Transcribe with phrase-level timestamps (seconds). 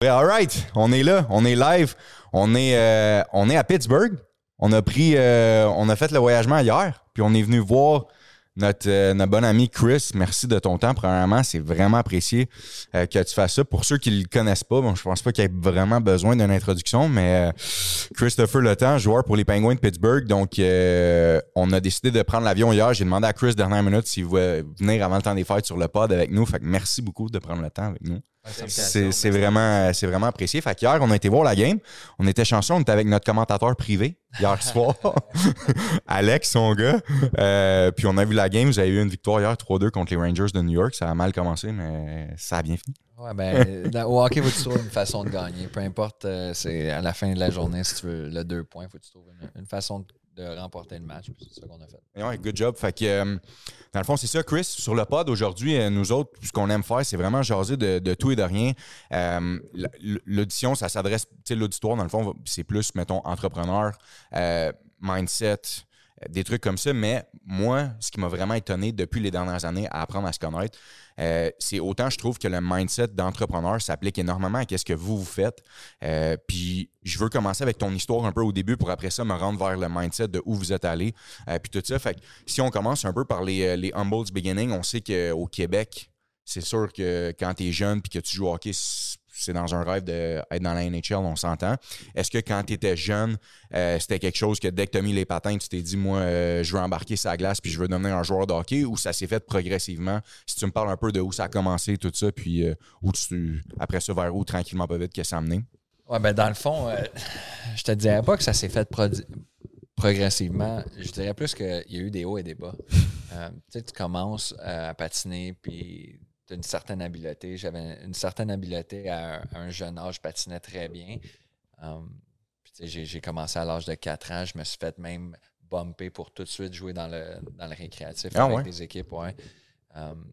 [0.00, 1.96] All right, on est là, on est live,
[2.32, 4.12] on est, euh, on est à Pittsburgh.
[4.60, 8.06] On a pris, euh, on a fait le voyagement hier, puis on est venu voir
[8.54, 10.10] notre, euh, notre bon ami Chris.
[10.14, 10.94] Merci de ton temps.
[10.94, 12.48] Premièrement, c'est vraiment apprécié
[12.94, 13.64] euh, que tu fasses ça.
[13.64, 16.36] Pour ceux qui le connaissent pas, bon, je pense pas qu'il y ait vraiment besoin
[16.36, 17.52] d'une introduction, mais euh,
[18.14, 20.28] Christopher Le Temps, joueur pour les Penguins de Pittsburgh.
[20.28, 20.60] Donc,
[21.56, 22.94] on a décidé de prendre l'avion hier.
[22.94, 25.76] J'ai demandé à Chris dernière minute s'il voulait venir avant le temps des fêtes sur
[25.76, 26.46] le pod avec nous.
[26.46, 28.20] Fait que merci beaucoup de prendre le temps avec nous.
[28.44, 30.60] C'est vraiment, vraiment apprécié.
[30.60, 31.78] Fait qu'hier, on a été voir la game.
[32.18, 34.94] On était chanceux, on était avec notre commentateur privé hier soir,
[36.06, 37.00] Alex, son gars.
[37.38, 38.68] Euh, puis on a vu la game.
[38.68, 40.94] Vous avez eu une victoire hier, 3-2 contre les Rangers de New York.
[40.94, 42.94] Ça a mal commencé, mais ça a bien fini.
[43.18, 45.66] Ouais, ben, dans- au hockey, faut que tu trouves une façon de gagner.
[45.66, 48.62] Peu importe, euh, c'est à la fin de la journée, si tu veux le deux
[48.62, 50.06] points, faut que tu trouves une, une façon de,
[50.38, 51.26] de remporter le match.
[51.38, 52.00] C'est ça qu'on a fait.
[52.14, 52.76] Et Ouais, good job.
[52.76, 53.36] Fait que, euh,
[53.92, 54.64] dans le fond, c'est ça, Chris.
[54.64, 58.14] Sur le pod aujourd'hui, euh, nous autres, ce qu'on aime faire, c'est vraiment jaser de,
[58.14, 58.72] tout et de rien.
[59.12, 59.58] Euh,
[60.26, 63.92] L'audition, ça s'adresse, tu sais, l'auditoire, dans le fond, c'est plus, mettons, entrepreneur,
[65.00, 65.62] mindset,
[66.28, 66.92] des trucs comme ça.
[66.92, 70.38] Mais moi, ce qui m'a vraiment étonné depuis les dernières années à apprendre à se
[70.38, 70.78] connaître,
[71.20, 75.18] euh, c'est autant je trouve que le mindset d'entrepreneur s'applique énormément à ce que vous
[75.18, 75.62] vous faites.
[76.04, 79.24] Euh, puis je veux commencer avec ton histoire un peu au début pour après ça
[79.24, 81.14] me rendre vers le mindset de où vous êtes allé.
[81.48, 81.98] Euh, puis tout ça.
[81.98, 85.00] Fait que si on commence un peu par les, euh, les humbles beginning, on sait
[85.00, 86.10] qu'au Québec,
[86.44, 88.72] c'est sûr que quand tu es jeune puis que tu joues au hockey,
[89.38, 91.76] c'est dans un rêve d'être dans la NHL, on s'entend.
[92.14, 93.36] Est-ce que quand tu étais jeune,
[93.74, 95.96] euh, c'était quelque chose que dès que tu as mis les patins, tu t'es dit,
[95.96, 98.84] moi, euh, je veux embarquer sa glace puis je veux devenir un joueur de hockey
[98.84, 100.20] ou ça s'est fait progressivement?
[100.46, 102.74] Si tu me parles un peu de où ça a commencé, tout ça, puis euh,
[103.02, 105.62] où tu, après ça, vers où tranquillement, pas vite, que ça a mené?
[106.08, 106.88] Ouais, ben dans le fond,
[107.76, 108.88] je te dirais pas que ça s'est fait
[109.94, 110.82] progressivement.
[110.96, 112.74] Je dirais plus qu'il y a eu des hauts et des bas.
[112.88, 113.36] Tu
[113.68, 117.56] sais, tu commences à patiner, puis tu as une certaine habileté.
[117.56, 121.18] J'avais une certaine habileté à, un- à un jeune âge, je patinais très bien.
[121.80, 122.10] Um,
[122.72, 124.44] sais, j'ai, commencé à l'âge de 4 ans.
[124.44, 125.36] Je me suis fait même
[125.70, 128.62] bumper pour tout de suite jouer dans le, dans le récréatif Ah avec ouais?
[128.62, 129.12] des équipes.
[129.12, 129.34] Ouais.
[129.94, 130.32] Um,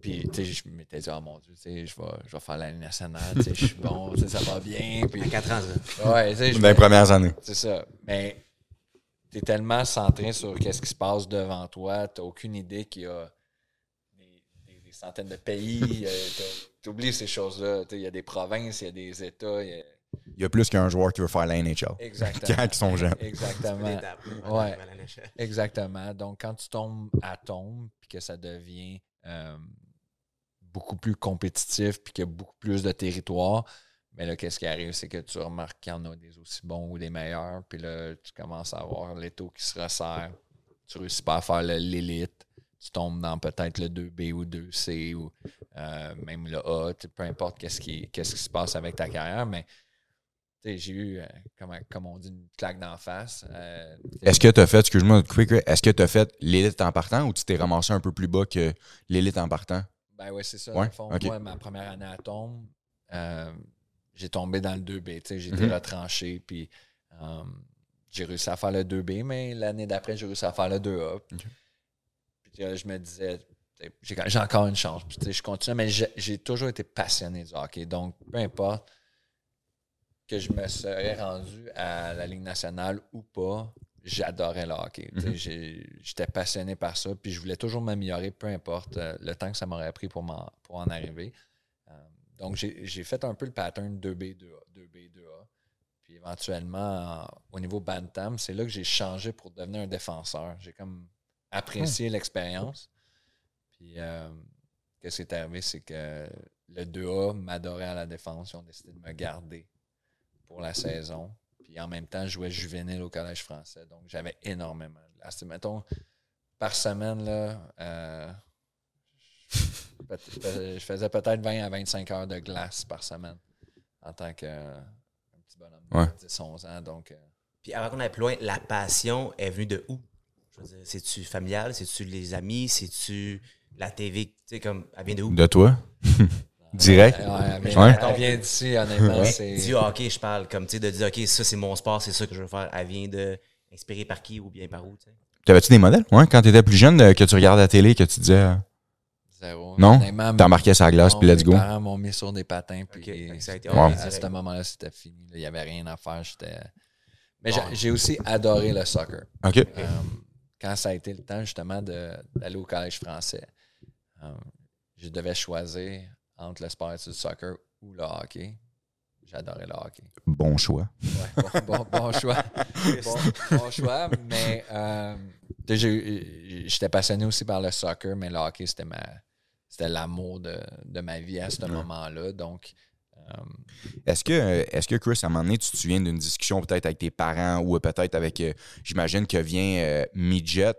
[0.00, 2.40] puis, tu sais, je m'étais dit, oh mon Dieu, tu sais, je vais, je vais
[2.40, 5.06] faire la Ligue nationale, tu sais, je suis bon, ça va bien.
[5.10, 5.60] Puis, À 4 ans,
[5.96, 6.12] ça.
[6.12, 7.32] ouais, tu sais, Dans les premières années.
[7.40, 7.84] c'est ça.
[8.04, 8.44] Mais
[9.30, 13.02] tu es tellement centré sur qu'est-ce qui se passe devant toi, tu aucune idée qu'il
[13.02, 13.32] y a
[15.02, 16.06] centaines de pays.
[16.82, 17.84] tu oublies ces choses-là.
[17.92, 19.62] Il y a des provinces, il y a des États.
[19.62, 19.84] il y a-
[20.36, 21.94] Il y a plus qu'un joueur qui veut faire la NHL.
[21.98, 22.54] Exactement.
[22.56, 23.14] Quand ils sont jeunes.
[23.18, 24.00] Exactement.
[24.46, 24.76] Ouais.
[25.38, 26.12] Exactement.
[26.14, 29.56] Donc, quand tu tombes à tombe, puis que ça devient euh,
[30.60, 33.64] beaucoup plus compétitif, puis qu'il y a beaucoup plus de territoire,
[34.14, 34.92] mais là, qu'est-ce qui arrive?
[34.92, 37.78] C'est que tu remarques qu'il y en a des aussi bons ou des meilleurs, puis
[37.78, 40.30] là, tu commences à avoir l'étau qui se resserre.
[40.86, 42.46] Tu réussis pas à faire l'élite.
[42.82, 45.30] Tu tombes dans peut-être le 2B ou 2C ou
[45.76, 49.46] euh, même le A, peu importe qu'est-ce qui, qu'est-ce qui se passe avec ta carrière,
[49.46, 49.64] mais
[50.64, 51.26] j'ai eu, euh,
[51.56, 53.46] comme, comme on dit, une claque d'en face.
[53.50, 55.22] Euh, Est-ce que tu as fait, excuse-moi,
[55.66, 58.26] est-ce que tu as fait l'élite en partant ou tu t'es ramassé un peu plus
[58.26, 58.74] bas que
[59.08, 59.82] l'élite en partant?
[60.18, 60.74] Ben oui, c'est ça.
[60.76, 62.66] Ouais, fond, moi, ma première année à tombe,
[64.14, 65.20] j'ai tombé dans le 2B.
[65.22, 65.72] tu sais, J'ai été Mhm.
[65.72, 66.68] retranché, puis
[68.10, 71.14] j'ai réussi à faire le 2B, mais l'année d'après, j'ai réussi à faire le 2A.
[71.14, 71.46] Ok.
[72.56, 73.38] Je me disais,
[74.02, 75.02] j'ai encore une chance.
[75.04, 77.86] Puis, je continue, mais j'ai toujours été passionné du hockey.
[77.86, 78.90] Donc, peu importe
[80.28, 85.10] que je me serais rendu à la Ligue nationale ou pas, j'adorais le hockey.
[85.12, 85.34] Mhm.
[85.34, 89.56] J'étais passionné par ça, puis je voulais toujours m'améliorer, peu importe euh, le temps que
[89.58, 91.32] ça m'aurait pris pour, en arriver.
[91.88, 91.92] Euh,
[92.38, 95.46] donc, j'ai fait un peu le pattern 2B, 2A, 2B, 2A.
[96.02, 100.56] Puis éventuellement, en- au niveau Bantam, c'est là que j'ai changé pour devenir un défenseur.
[100.60, 101.06] J'ai comme
[101.52, 102.90] apprécié l'expérience.
[103.72, 104.28] Puis, euh,
[105.00, 106.28] qu'est-ce qui est arrivé, c'est que
[106.68, 108.52] le 2A m'adorait à la défense.
[108.52, 109.66] Ils ont décidé de me garder
[110.46, 111.34] pour la saison.
[111.62, 113.86] Puis en même temps, je jouais juvénile au Collège français.
[113.86, 115.42] Donc, j'avais énormément de glace.
[115.44, 115.82] Mettons,
[116.58, 118.32] par semaine, là, euh,
[119.50, 123.38] je faisais peut-être 20 à 25 heures de glace par semaine
[124.02, 126.06] en tant que euh, un petit bonhomme Ouais.
[126.06, 126.80] de 10-11 ans.
[126.82, 127.16] Donc, euh,
[127.62, 130.00] Puis avant qu'on aille plus loin, la passion est venue de où?
[130.56, 131.74] Je veux dire, c'est-tu familial?
[131.74, 132.68] C'est-tu les amis?
[132.68, 133.40] C'est-tu
[133.78, 134.26] la TV?
[134.26, 135.34] Tu sais, comme, elle vient de où?
[135.34, 135.76] De toi?
[136.74, 137.18] Direct?
[137.18, 137.24] ouais,
[137.56, 137.96] elle vient, Ouais.
[138.00, 139.22] elle vient d'ici, honnêtement.
[139.64, 142.12] Du hockey, je parle, comme, tu sais, de dire, OK, ça, c'est mon sport, c'est
[142.12, 142.70] ça que je veux faire.
[142.72, 143.38] Elle vient de,
[143.72, 145.16] inspirée par qui ou bien par où, tu sais?
[145.44, 146.04] T'avais-tu des modèles?
[146.12, 148.54] Ouais, quand t'étais plus jeune, euh, que tu regardais la télé, que tu disais, euh,
[149.40, 149.74] Zéro.
[149.76, 149.98] Non?
[150.36, 151.52] T'embarquais sur la glace, puis let's mes go.
[151.52, 152.84] parents m'ont mis sur des patins.
[152.88, 153.76] Puis Ok, fait que ça a été Ouais.
[153.92, 155.16] à ce moment-là, c'était fini.
[155.32, 156.22] Il n'y avait rien à faire.
[156.22, 156.58] J'étais...
[157.42, 157.56] Mais Bon.
[157.70, 159.24] j'ai- j'ai aussi adoré le soccer.
[159.44, 159.56] OK.
[159.56, 159.64] Euh,
[160.62, 163.44] quand ça a été le temps justement d'aller au collège français,
[164.22, 164.32] euh,
[164.96, 166.02] je devais choisir
[166.36, 168.54] entre le sport et le soccer ou le hockey.
[169.26, 170.04] j'adorais le hockey.
[170.26, 170.88] Bon choix.
[171.02, 172.42] Ouais, bon, bon- bon choix.
[173.04, 173.16] Bon,
[173.58, 175.16] bon choix, mais euh,
[175.68, 179.00] j'étais passionné aussi par le soccer, mais le hockey, c'était ma
[179.68, 182.32] c'était l'amour de, de ma vie à ce moment-là.
[182.32, 182.72] Donc,
[184.06, 186.86] Est-ce que, est-ce que, Chris, à un moment donné, tu te souviens d'une discussion peut-être
[186.86, 188.52] avec tes parents ou peut-être avec, euh,
[188.84, 190.74] j'imagine que vient euh, Midget,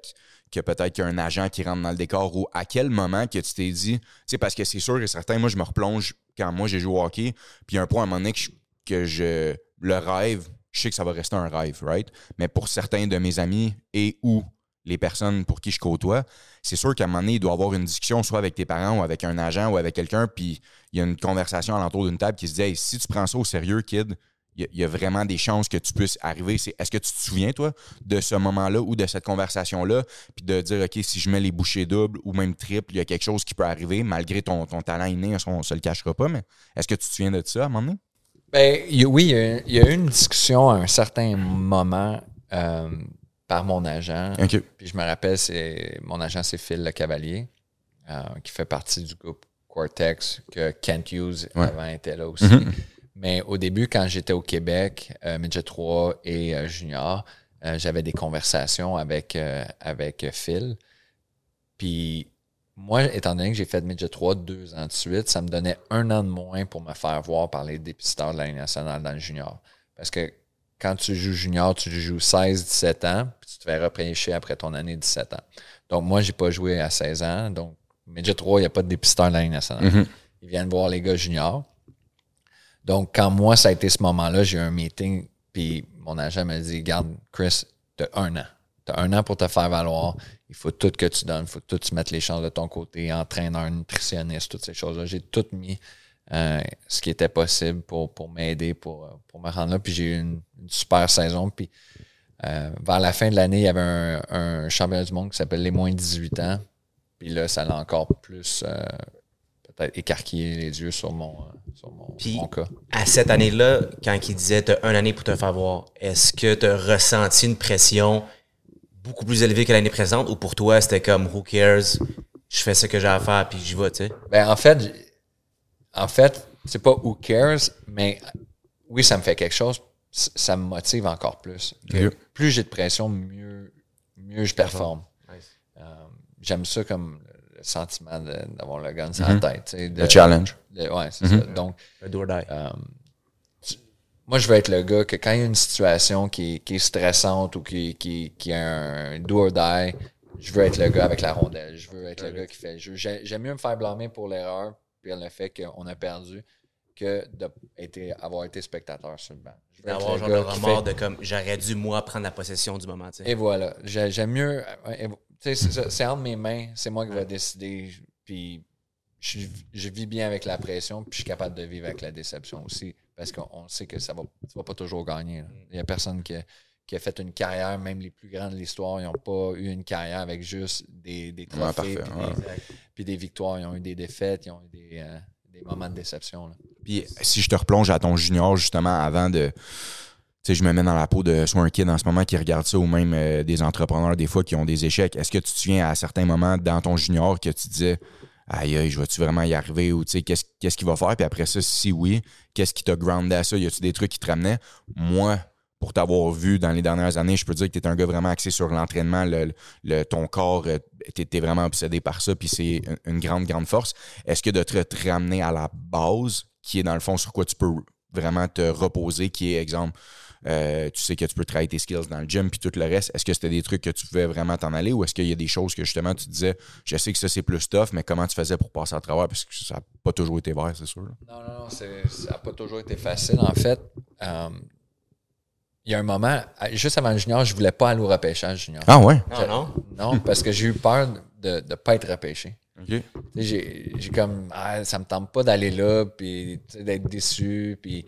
[0.51, 2.90] que peut-être qu'il y a un agent qui rentre dans le décor ou à quel
[2.90, 5.57] moment que tu t'es dit, tu sais, parce que c'est sûr et certain, moi, je
[5.57, 7.34] me replonge quand moi j'ai joué au hockey,
[7.68, 8.50] puis il y a un point à un moment donné que je,
[8.86, 12.07] que je- le rêve, je sais que ça va rester un rêve, right?
[12.38, 14.44] Mais pour certains de mes amis et ou
[14.85, 16.24] les personnes pour qui je côtoie,
[16.62, 18.65] c'est sûr qu'à un moment donné, il doit y avoir une discussion soit avec tes
[18.65, 22.06] parents ou avec un agent ou avec quelqu'un, puis il y a une conversation alentour
[22.06, 24.15] d'une table qui se dit si tu prends ça au sérieux, kid,
[24.56, 26.56] il y, a- vraiment des chances que tu puisses arriver.
[26.56, 27.71] Est-ce que tu te souviens, toi,
[28.06, 30.03] de ce moment-là ou de cette conversation-là,
[30.35, 33.01] puis de dire OK, si je mets les bouchées doubles ou même triples, il y
[33.01, 35.79] a quelque chose qui peut arriver, malgré ton, ton talent inné, on ne se le
[35.79, 36.44] cachera pas, mais
[36.75, 38.00] est-ce que tu te souviens de ça à un moment donné?
[38.51, 42.21] Ben, oui, il y, a, il y a eu une discussion à un certain moment
[42.53, 42.89] euh,
[43.48, 44.34] par mon agent.
[44.78, 47.48] Puis je me rappelle, c'est mon agent, c'est Phil Le Cavalier,
[48.10, 51.63] euh, qui fait partie du groupe Cortex, que Kent Hughes Ouais.
[51.68, 52.45] avant était là aussi.
[52.45, 52.72] Mhm.
[53.16, 57.24] Mais au début, quand j'étais au Québec, euh, Midget 3 et euh, Junior,
[57.63, 59.38] euh, j'avais des conversations avec,
[59.80, 60.75] avec Phil.
[61.78, 62.28] Puis
[62.75, 65.78] moi, étant donné que j'ai fait Midget 3 deux ans de suite, ça me donnait
[65.89, 69.01] un an de moins pour me faire voir par les dépisteurs de la Ligue nationale
[69.01, 69.62] dans le junior.
[69.96, 70.31] Parce que
[70.83, 74.74] quand tu joues junior, tu joues 16-17 ans, puis tu te fais repêcher après ton
[74.74, 75.44] année de 17 ans.
[75.89, 77.50] Donc, moi, j'ai pas joué à 16 ans.
[77.50, 79.85] Donc, Midget 3, il n'y a pas de dépisteur de la Ligue nationale.
[79.85, 80.06] Mhm.
[80.41, 81.63] Ils viennent voir les gars juniors.
[82.83, 86.44] Donc, quand moi, ça a été ce moment-là, j'ai eu un meeting, puis mon agent
[86.44, 87.63] m'a dit Garde, Chris,
[87.95, 88.45] tu as un an.
[88.86, 90.18] Tu as un an pour te faire valoir.
[90.50, 91.45] Il faut tout que tu donnes.
[91.45, 94.74] Il faut que tout tu mettes les chances de ton côté, entraîneur, nutritionniste, toutes ces
[94.74, 95.06] choses-là.
[95.06, 95.79] J'ai tout mis
[96.33, 99.79] euh, ce qui était possible pour, pour m'aider, pour, pour me rendre là.
[99.79, 101.50] Puis j'ai eu une, une super saison.
[101.50, 101.69] Puis
[102.45, 105.38] euh, vers la fin de l'année, il y avait un, un championnat du monde qui
[105.38, 106.60] s'appelle les moins de 18 ans.
[107.19, 108.83] Puis là, ça l'a encore plus euh,
[109.75, 111.45] peut-être écarquillé les yeux sur mon, euh,
[111.75, 112.65] sur mon, Puis- mon cas.
[112.92, 116.54] À cette année-là, quand il disait t'as un année pour te faire voir, est-ce que
[116.56, 118.24] tu as ressenti une pression
[119.04, 121.81] beaucoup plus élevée que l'année présente ou pour toi c'était comme who cares,
[122.50, 124.12] je fais ce que j'ai à faire puis j'y vais, tu sais?
[124.30, 124.94] Ben, en fait,
[125.94, 128.19] en fait, c'est pas who cares, mais
[128.89, 129.81] oui, ça me fait quelque chose.
[130.15, 131.74] Ça me motive encore plus.
[131.89, 132.10] Que.
[132.36, 133.74] Plus j'ai de pression, mieux,
[134.18, 135.04] mieux je performe.
[135.77, 135.83] Euh,
[136.39, 137.19] J'aime ça comme
[137.57, 139.69] le sentiment d'avoir le gun sur la tête.
[139.69, 140.56] sais, de- Le challenge.
[140.71, 141.38] de- ouais, c'est ça.
[141.38, 142.45] Donc, Un do or die.
[142.51, 142.69] euh,
[143.62, 143.75] tu-
[144.27, 146.60] moi, je veux être le gars que quand il y a une situation qui est,
[146.60, 148.62] qui est stressante ou qui, qui, qui a
[149.13, 149.95] un do or die,
[150.39, 151.75] je veux être le gars avec la rondelle.
[151.75, 152.77] Je veux être le gars qui fait.
[152.77, 156.44] J'aime mieux me faire blâmer pour l'erreur puis le fait qu'on a perdu
[156.95, 159.54] que d'avoir été spectateur sur le banc.
[159.72, 162.24] Je veux être D'avoir le genre le remords fait- de comme j'aurais dû moi prendre
[162.24, 163.75] la possession du moment, et voilà.
[163.84, 164.63] J'ai- J'aime mieux.
[164.88, 165.07] euh,
[165.40, 166.68] c'est entre mes mains.
[166.75, 167.92] C'est moi qui vais décider.
[168.24, 168.63] Puis
[169.19, 169.40] je,
[169.74, 171.04] je vis bien avec la pression.
[171.04, 172.96] Puis je suis capable de vivre avec la déception aussi.
[173.16, 175.42] Parce qu'on sait que ça va, tu vas pas toujours gagner.
[175.42, 175.48] là.
[175.72, 176.44] Il y a personne qui a,
[176.88, 179.69] qui a fait une carrière, même les plus grands de l'histoire, ils n'ont pas eu
[179.69, 181.96] une carrière avec juste des, des trophées.
[181.96, 182.34] parfait, puis, ouais.
[182.57, 182.62] des,
[182.96, 183.60] puis des victoires.
[183.60, 184.46] Ils ont eu des défaites.
[184.46, 185.19] Ils ont eu des, euh,
[185.53, 186.51] des moments de déception.
[186.83, 189.51] Puis si je te replonge à ton junior, justement, avant de.
[190.43, 192.25] Tu sais, je me mets dans la peau de soit un kid en ce moment
[192.25, 195.15] qui regarde ça ou même euh, des entrepreneurs, des fois, qui ont des échecs.
[195.15, 197.98] Est-ce que tu te souviens à certains moments dans ton junior que tu disais
[198.48, 199.93] Aïe, aïe, je vais-tu vraiment y arriver?
[199.93, 201.15] Ou tu sais, qu'est-ce qu'il va faire?
[201.15, 202.22] Puis après ça, si oui,
[202.53, 203.55] qu'est-ce qui t'a groundé à ça?
[203.55, 204.57] Y a-tu des trucs qui te ramenaient?
[204.98, 205.39] Moi,
[205.79, 208.29] pour t'avoir vu dans les dernières années, je peux dire que tu un gars vraiment
[208.29, 210.65] axé sur l'entraînement, le, le- ton corps,
[211.15, 213.93] tu es, vraiment obsédé par ça, puis c'est une, grande, grande force.
[214.25, 217.45] Est-ce que de te, ramener à la base, qui est dans le fond sur quoi
[217.45, 217.72] tu peux
[218.12, 220.00] vraiment te reposer, qui est, exemple,
[220.45, 222.86] euh, tu sais que tu peux travailler tes skills dans le gym, puis tout le
[222.86, 225.27] reste, est-ce que c'était des trucs que tu pouvais vraiment t'en aller, ou est-ce qu'il
[225.27, 227.88] y a des choses que justement tu disais, je sais que ça c'est plus tough,
[227.93, 230.51] mais comment tu faisais pour passer à travers, parce que ça n'a pas toujours été
[230.51, 231.01] vert, c'est sûr.
[231.01, 233.39] Non, non, non, ça n'a pas toujours été facile.
[233.39, 233.79] En fait,
[234.22, 234.50] euh,
[235.86, 236.40] il y a un moment,
[236.72, 238.84] juste avant le junior, je voulais pas aller au repêchage junior.
[238.88, 239.22] Ah ouais?
[239.32, 239.74] Non, non?
[240.13, 241.08] Non, parce que j'ai eu peur
[241.42, 242.56] de ne pas être repêché.
[243.36, 247.78] J'ai j'ai comme, ah, ça me tente pas d'aller là, puis d'être déçu.
[247.82, 248.06] Puis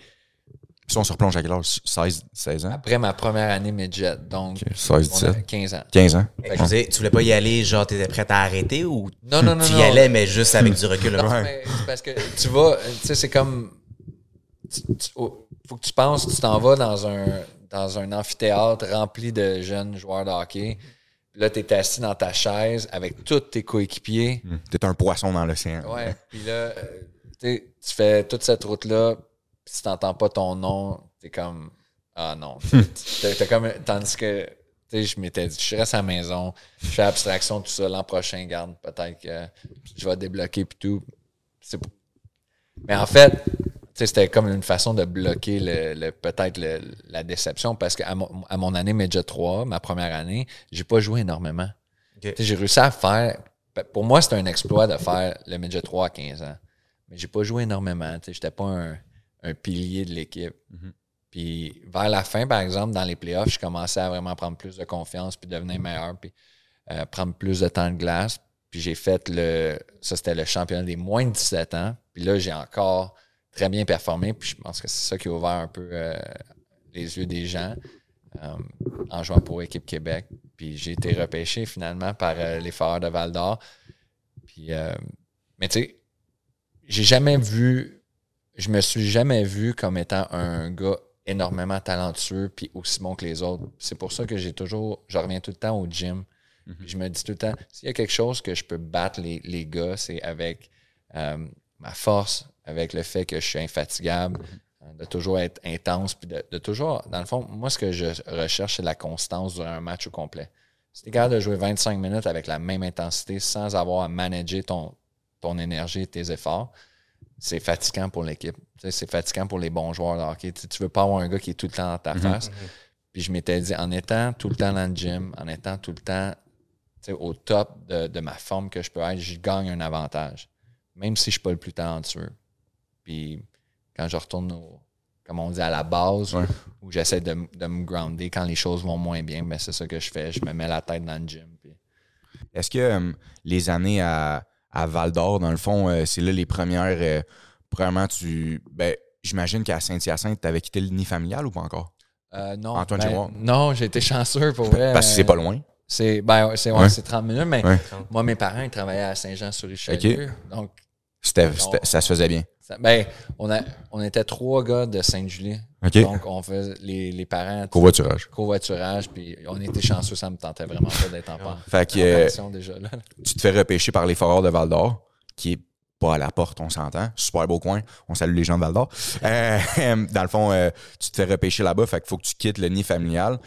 [0.87, 1.79] Si on se replonge à quel âge?
[1.85, 2.71] 16, 16 ans?
[2.71, 5.45] après ma première année midget, donc Ok, 16, on a 17.
[5.47, 5.83] 15 ans.
[5.91, 6.25] 15 ans?
[6.43, 9.55] Fait que tu voulais pas y aller, genre t'étais prête à arrêter ou Non, non,
[9.55, 9.79] non, tu non.
[9.79, 11.15] y allais, mais juste avec du recul.
[11.15, 13.71] Non, mais parce que tu vas, tu sais, c'est comme.
[14.71, 17.25] tu- tu- oh, faut que tu penses, tu t'en vas dans un,
[17.69, 20.77] dans un amphithéâtre rempli de jeunes joueurs de hockey.
[21.35, 24.41] Là, tu es assis dans ta chaise avec tous tes coéquipiers.
[24.71, 25.81] T'es un poisson dans l'océan.
[25.93, 26.15] Ouais.
[26.29, 26.73] Puis là, euh,
[27.39, 29.15] tu tu fais toute cette route-là.
[29.65, 31.71] si t'entends pas ton nom, t'es comme
[32.15, 32.57] Ah non.
[33.21, 33.69] T'es t'es comme.
[33.85, 34.45] Tandis que
[34.89, 37.89] tu sais, je m'étais dit, je reste à la maison, je fais abstraction, tout ça.
[37.89, 39.47] L'an prochain, garde, peut-être que
[39.97, 41.03] je vais débloquer puis tout.
[41.59, 41.79] C'est
[42.87, 46.59] Mais en fait, tu c'était comme une façon de bloquer le, le- peut-être
[47.09, 50.99] la déception parce qu'à mon, à mon année Major 3, ma première année, j'ai pas
[50.99, 51.69] joué énormément.
[52.37, 53.37] J'ai réussi à faire.
[53.93, 56.55] Pour moi, c'était un exploit de faire le Major 3 à 15 ans.
[57.09, 58.17] Mais j'ai pas joué énormément.
[58.25, 58.97] Je n'étais pas un,
[59.43, 60.53] un pilier de l'équipe.
[61.31, 64.77] Puis vers la fin, par exemple, dans les playoffs, je commençais à vraiment prendre plus
[64.77, 66.33] de confiance puis devenir meilleur, puis
[66.91, 68.39] euh, prendre plus de temps de glace.
[68.71, 69.77] Puis j'ai fait le.
[70.01, 71.95] Ça, c'était le championnat des moins de 17 ans.
[72.13, 73.15] Puis là, j'ai encore
[73.55, 74.33] très bien performé.
[74.33, 76.13] Puis je pense que c'est ça qui a ouvert un peu euh,
[76.93, 77.75] les yeux des gens
[78.43, 78.57] euh,
[79.09, 80.25] en jouant pour Équipe Québec.
[80.57, 83.59] Puis j'ai été repêché finalement par euh, les Foreurs de Val d'Or.
[84.47, 84.93] Puis, euh,
[85.59, 85.99] mais tu sais,
[86.87, 88.01] j'ai jamais vu,
[88.55, 93.25] je me suis jamais vu comme étant un gars énormément talentueux puis aussi bon que
[93.25, 93.63] les autres.
[93.77, 96.23] C'est pour ça que j'ai toujours, je reviens tout le temps au gym.
[96.79, 98.77] Puis je me dis tout le temps, s'il y a quelque chose que je peux
[98.77, 100.71] battre les, les gars, c'est avec
[101.13, 104.39] ma force, avec le fait que je suis infatigable,
[104.81, 107.91] euh, de toujours être intense, puis de, de toujours, dans le fond, moi, ce que
[107.91, 110.49] je recherche, c'est la constance durant un match au complet.
[110.93, 114.07] Si tu es capable de jouer 25 minutes avec la même intensité sans avoir à
[114.07, 114.95] manager ton,
[115.41, 116.71] ton énergie, tes efforts,
[117.37, 118.55] c'est fatigant pour l'équipe.
[118.77, 120.53] C'est fatigant pour les bons joueurs de hockey.
[120.53, 122.49] Tu ne veux pas avoir un gars qui est tout le temps dans ta face.
[123.11, 125.91] Puis je m'étais dit, en étant tout le temps dans le gym, en étant tout
[125.91, 126.33] le temps
[127.11, 130.49] au top de, de ma forme que je peux être, je gagne un avantage.
[130.95, 132.31] Même si je ne suis pas le plus talentueux.
[133.05, 133.41] Puis
[133.95, 134.79] quand je retourne au,
[135.25, 136.45] comme on dit, à la base, Ouais.
[136.81, 139.87] où j'essaie de, de me grounder quand les choses vont moins bien, ben c'est ça
[139.87, 140.31] que je fais.
[140.33, 141.47] Je me mets la tête dans le gym.
[141.61, 141.71] puis-
[142.53, 143.11] Est-ce que euh,
[143.45, 146.97] les années à, à Val d'Or, dans le fond, euh, c'est là les premières.
[146.99, 147.21] euh,
[147.69, 148.61] premièrement, tu.
[148.71, 151.93] Ben, j'imagine qu'à Saint-Hyacinthe, tu avais quitté le nid familial ou pas encore?
[152.57, 153.29] Non, Antoine ben.
[153.35, 154.91] Non, j'ai été chanceux pour vrai.
[154.91, 155.61] Parce que c'est pas loin.
[155.87, 156.89] C'est ben, ouais, c'est ouais, Ouais.
[156.89, 157.63] c'est 30 minutes, mais
[158.11, 160.29] moi, mes parents, ils travaillaient à Saint-Jean-sur-Richelieu.
[160.51, 160.71] Donc,
[161.21, 162.43] C'était, c'était- ça se faisait bien.
[162.67, 163.05] Ça- ben,
[163.39, 163.59] on, a,
[163.91, 165.57] on était trois gars de Sainte-Julie.
[166.01, 167.67] Donc, on faisait les, les parents.
[167.67, 168.25] Covoiturage.
[168.31, 171.99] Covoiturage, puis on était chanceux, ça me tentait vraiment pas d'être en pen- Fait que
[171.99, 172.89] euh, pension déjà là.
[173.23, 175.01] tu te fais repêcher par les Foreurs de Val d'Or,
[175.35, 175.59] qui est
[175.99, 177.09] pas à la porte, on s'entend.
[177.15, 177.81] Super beau coin.
[178.09, 178.89] On salue les gens de Val d'Or.
[179.23, 179.59] Euh,
[180.11, 180.69] dans le fond, euh,
[180.99, 183.39] tu te fais repêcher là-bas, fait qu'il faut que tu quittes le nid familial.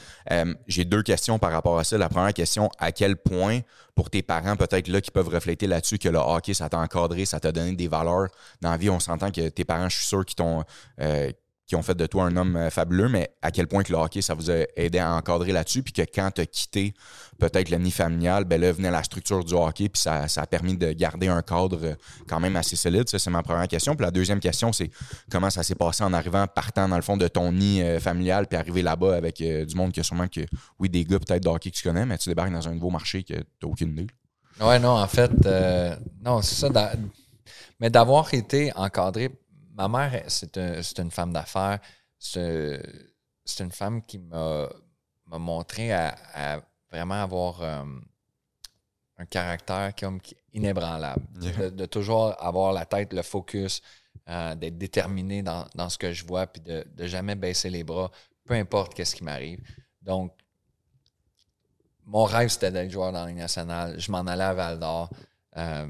[0.67, 1.99] J'ai deux questions par rapport à ça.
[1.99, 3.61] La première question, à quel point,
[3.99, 7.25] pour tes parents, peut-être là, qui peuvent refléter là-dessus, que le hockey, ça t'a encadré,
[7.25, 8.29] ça t'a donné des valeurs
[8.61, 8.91] dans la vie.
[8.91, 10.63] On s'entend que tes parents, je suis sûr, qui t'ont.
[11.01, 11.33] euh,
[11.69, 13.99] qui ont fait de toi un homme euh, fabuleux, mais à quel point que le
[13.99, 16.95] hockey, ça vous a aidé à encadrer là-dessus, puis que quand tu as quitté
[17.39, 20.47] peut-être le nid familial, ben là venait la structure du hockey, puis ça, ça a
[20.47, 21.95] permis de garder un cadre euh,
[22.27, 23.07] quand même assez solide.
[23.11, 23.95] Ça, c'est ma première question.
[23.95, 24.91] Puis la deuxième question, c'est
[25.31, 28.47] comment ça s'est passé en arrivant, partant dans le fond de ton nid euh, familial,
[28.47, 30.41] puis arriver là-bas avec du monde qui a sûrement que,
[30.79, 32.91] oui, des gars peut-être de hockey que tu connais, mais tu débarques dans un nouveau
[32.91, 34.07] marché que tu n'as aucune idée.
[34.59, 35.31] Ouais, non, en fait,
[36.25, 36.71] non, c'est ça.
[37.79, 39.31] mais d'avoir été encadré,
[39.79, 41.81] ma mère, c'est un- c'est une femme d'affaires.
[42.19, 42.81] C'est
[43.61, 44.69] une femme qui m'a
[45.39, 47.85] montré à, à vraiment avoir euh,
[49.19, 50.21] un caractère comme
[50.53, 51.23] inébranlable.
[51.35, 53.83] De, de toujours avoir la tête, le focus,
[54.29, 57.85] euh, d'être déterminé dans, dans ce que je vois, puis de, de jamais baisser les
[57.85, 58.11] bras,
[58.45, 59.61] peu importe qu'est-ce qui m'arrive.
[60.03, 60.33] Donc,
[62.07, 63.99] mon rêve, c'était d'être joueur dans la Ligue nationale.
[64.01, 65.11] Je m'en allais à Val d'Or.
[65.57, 65.87] Euh,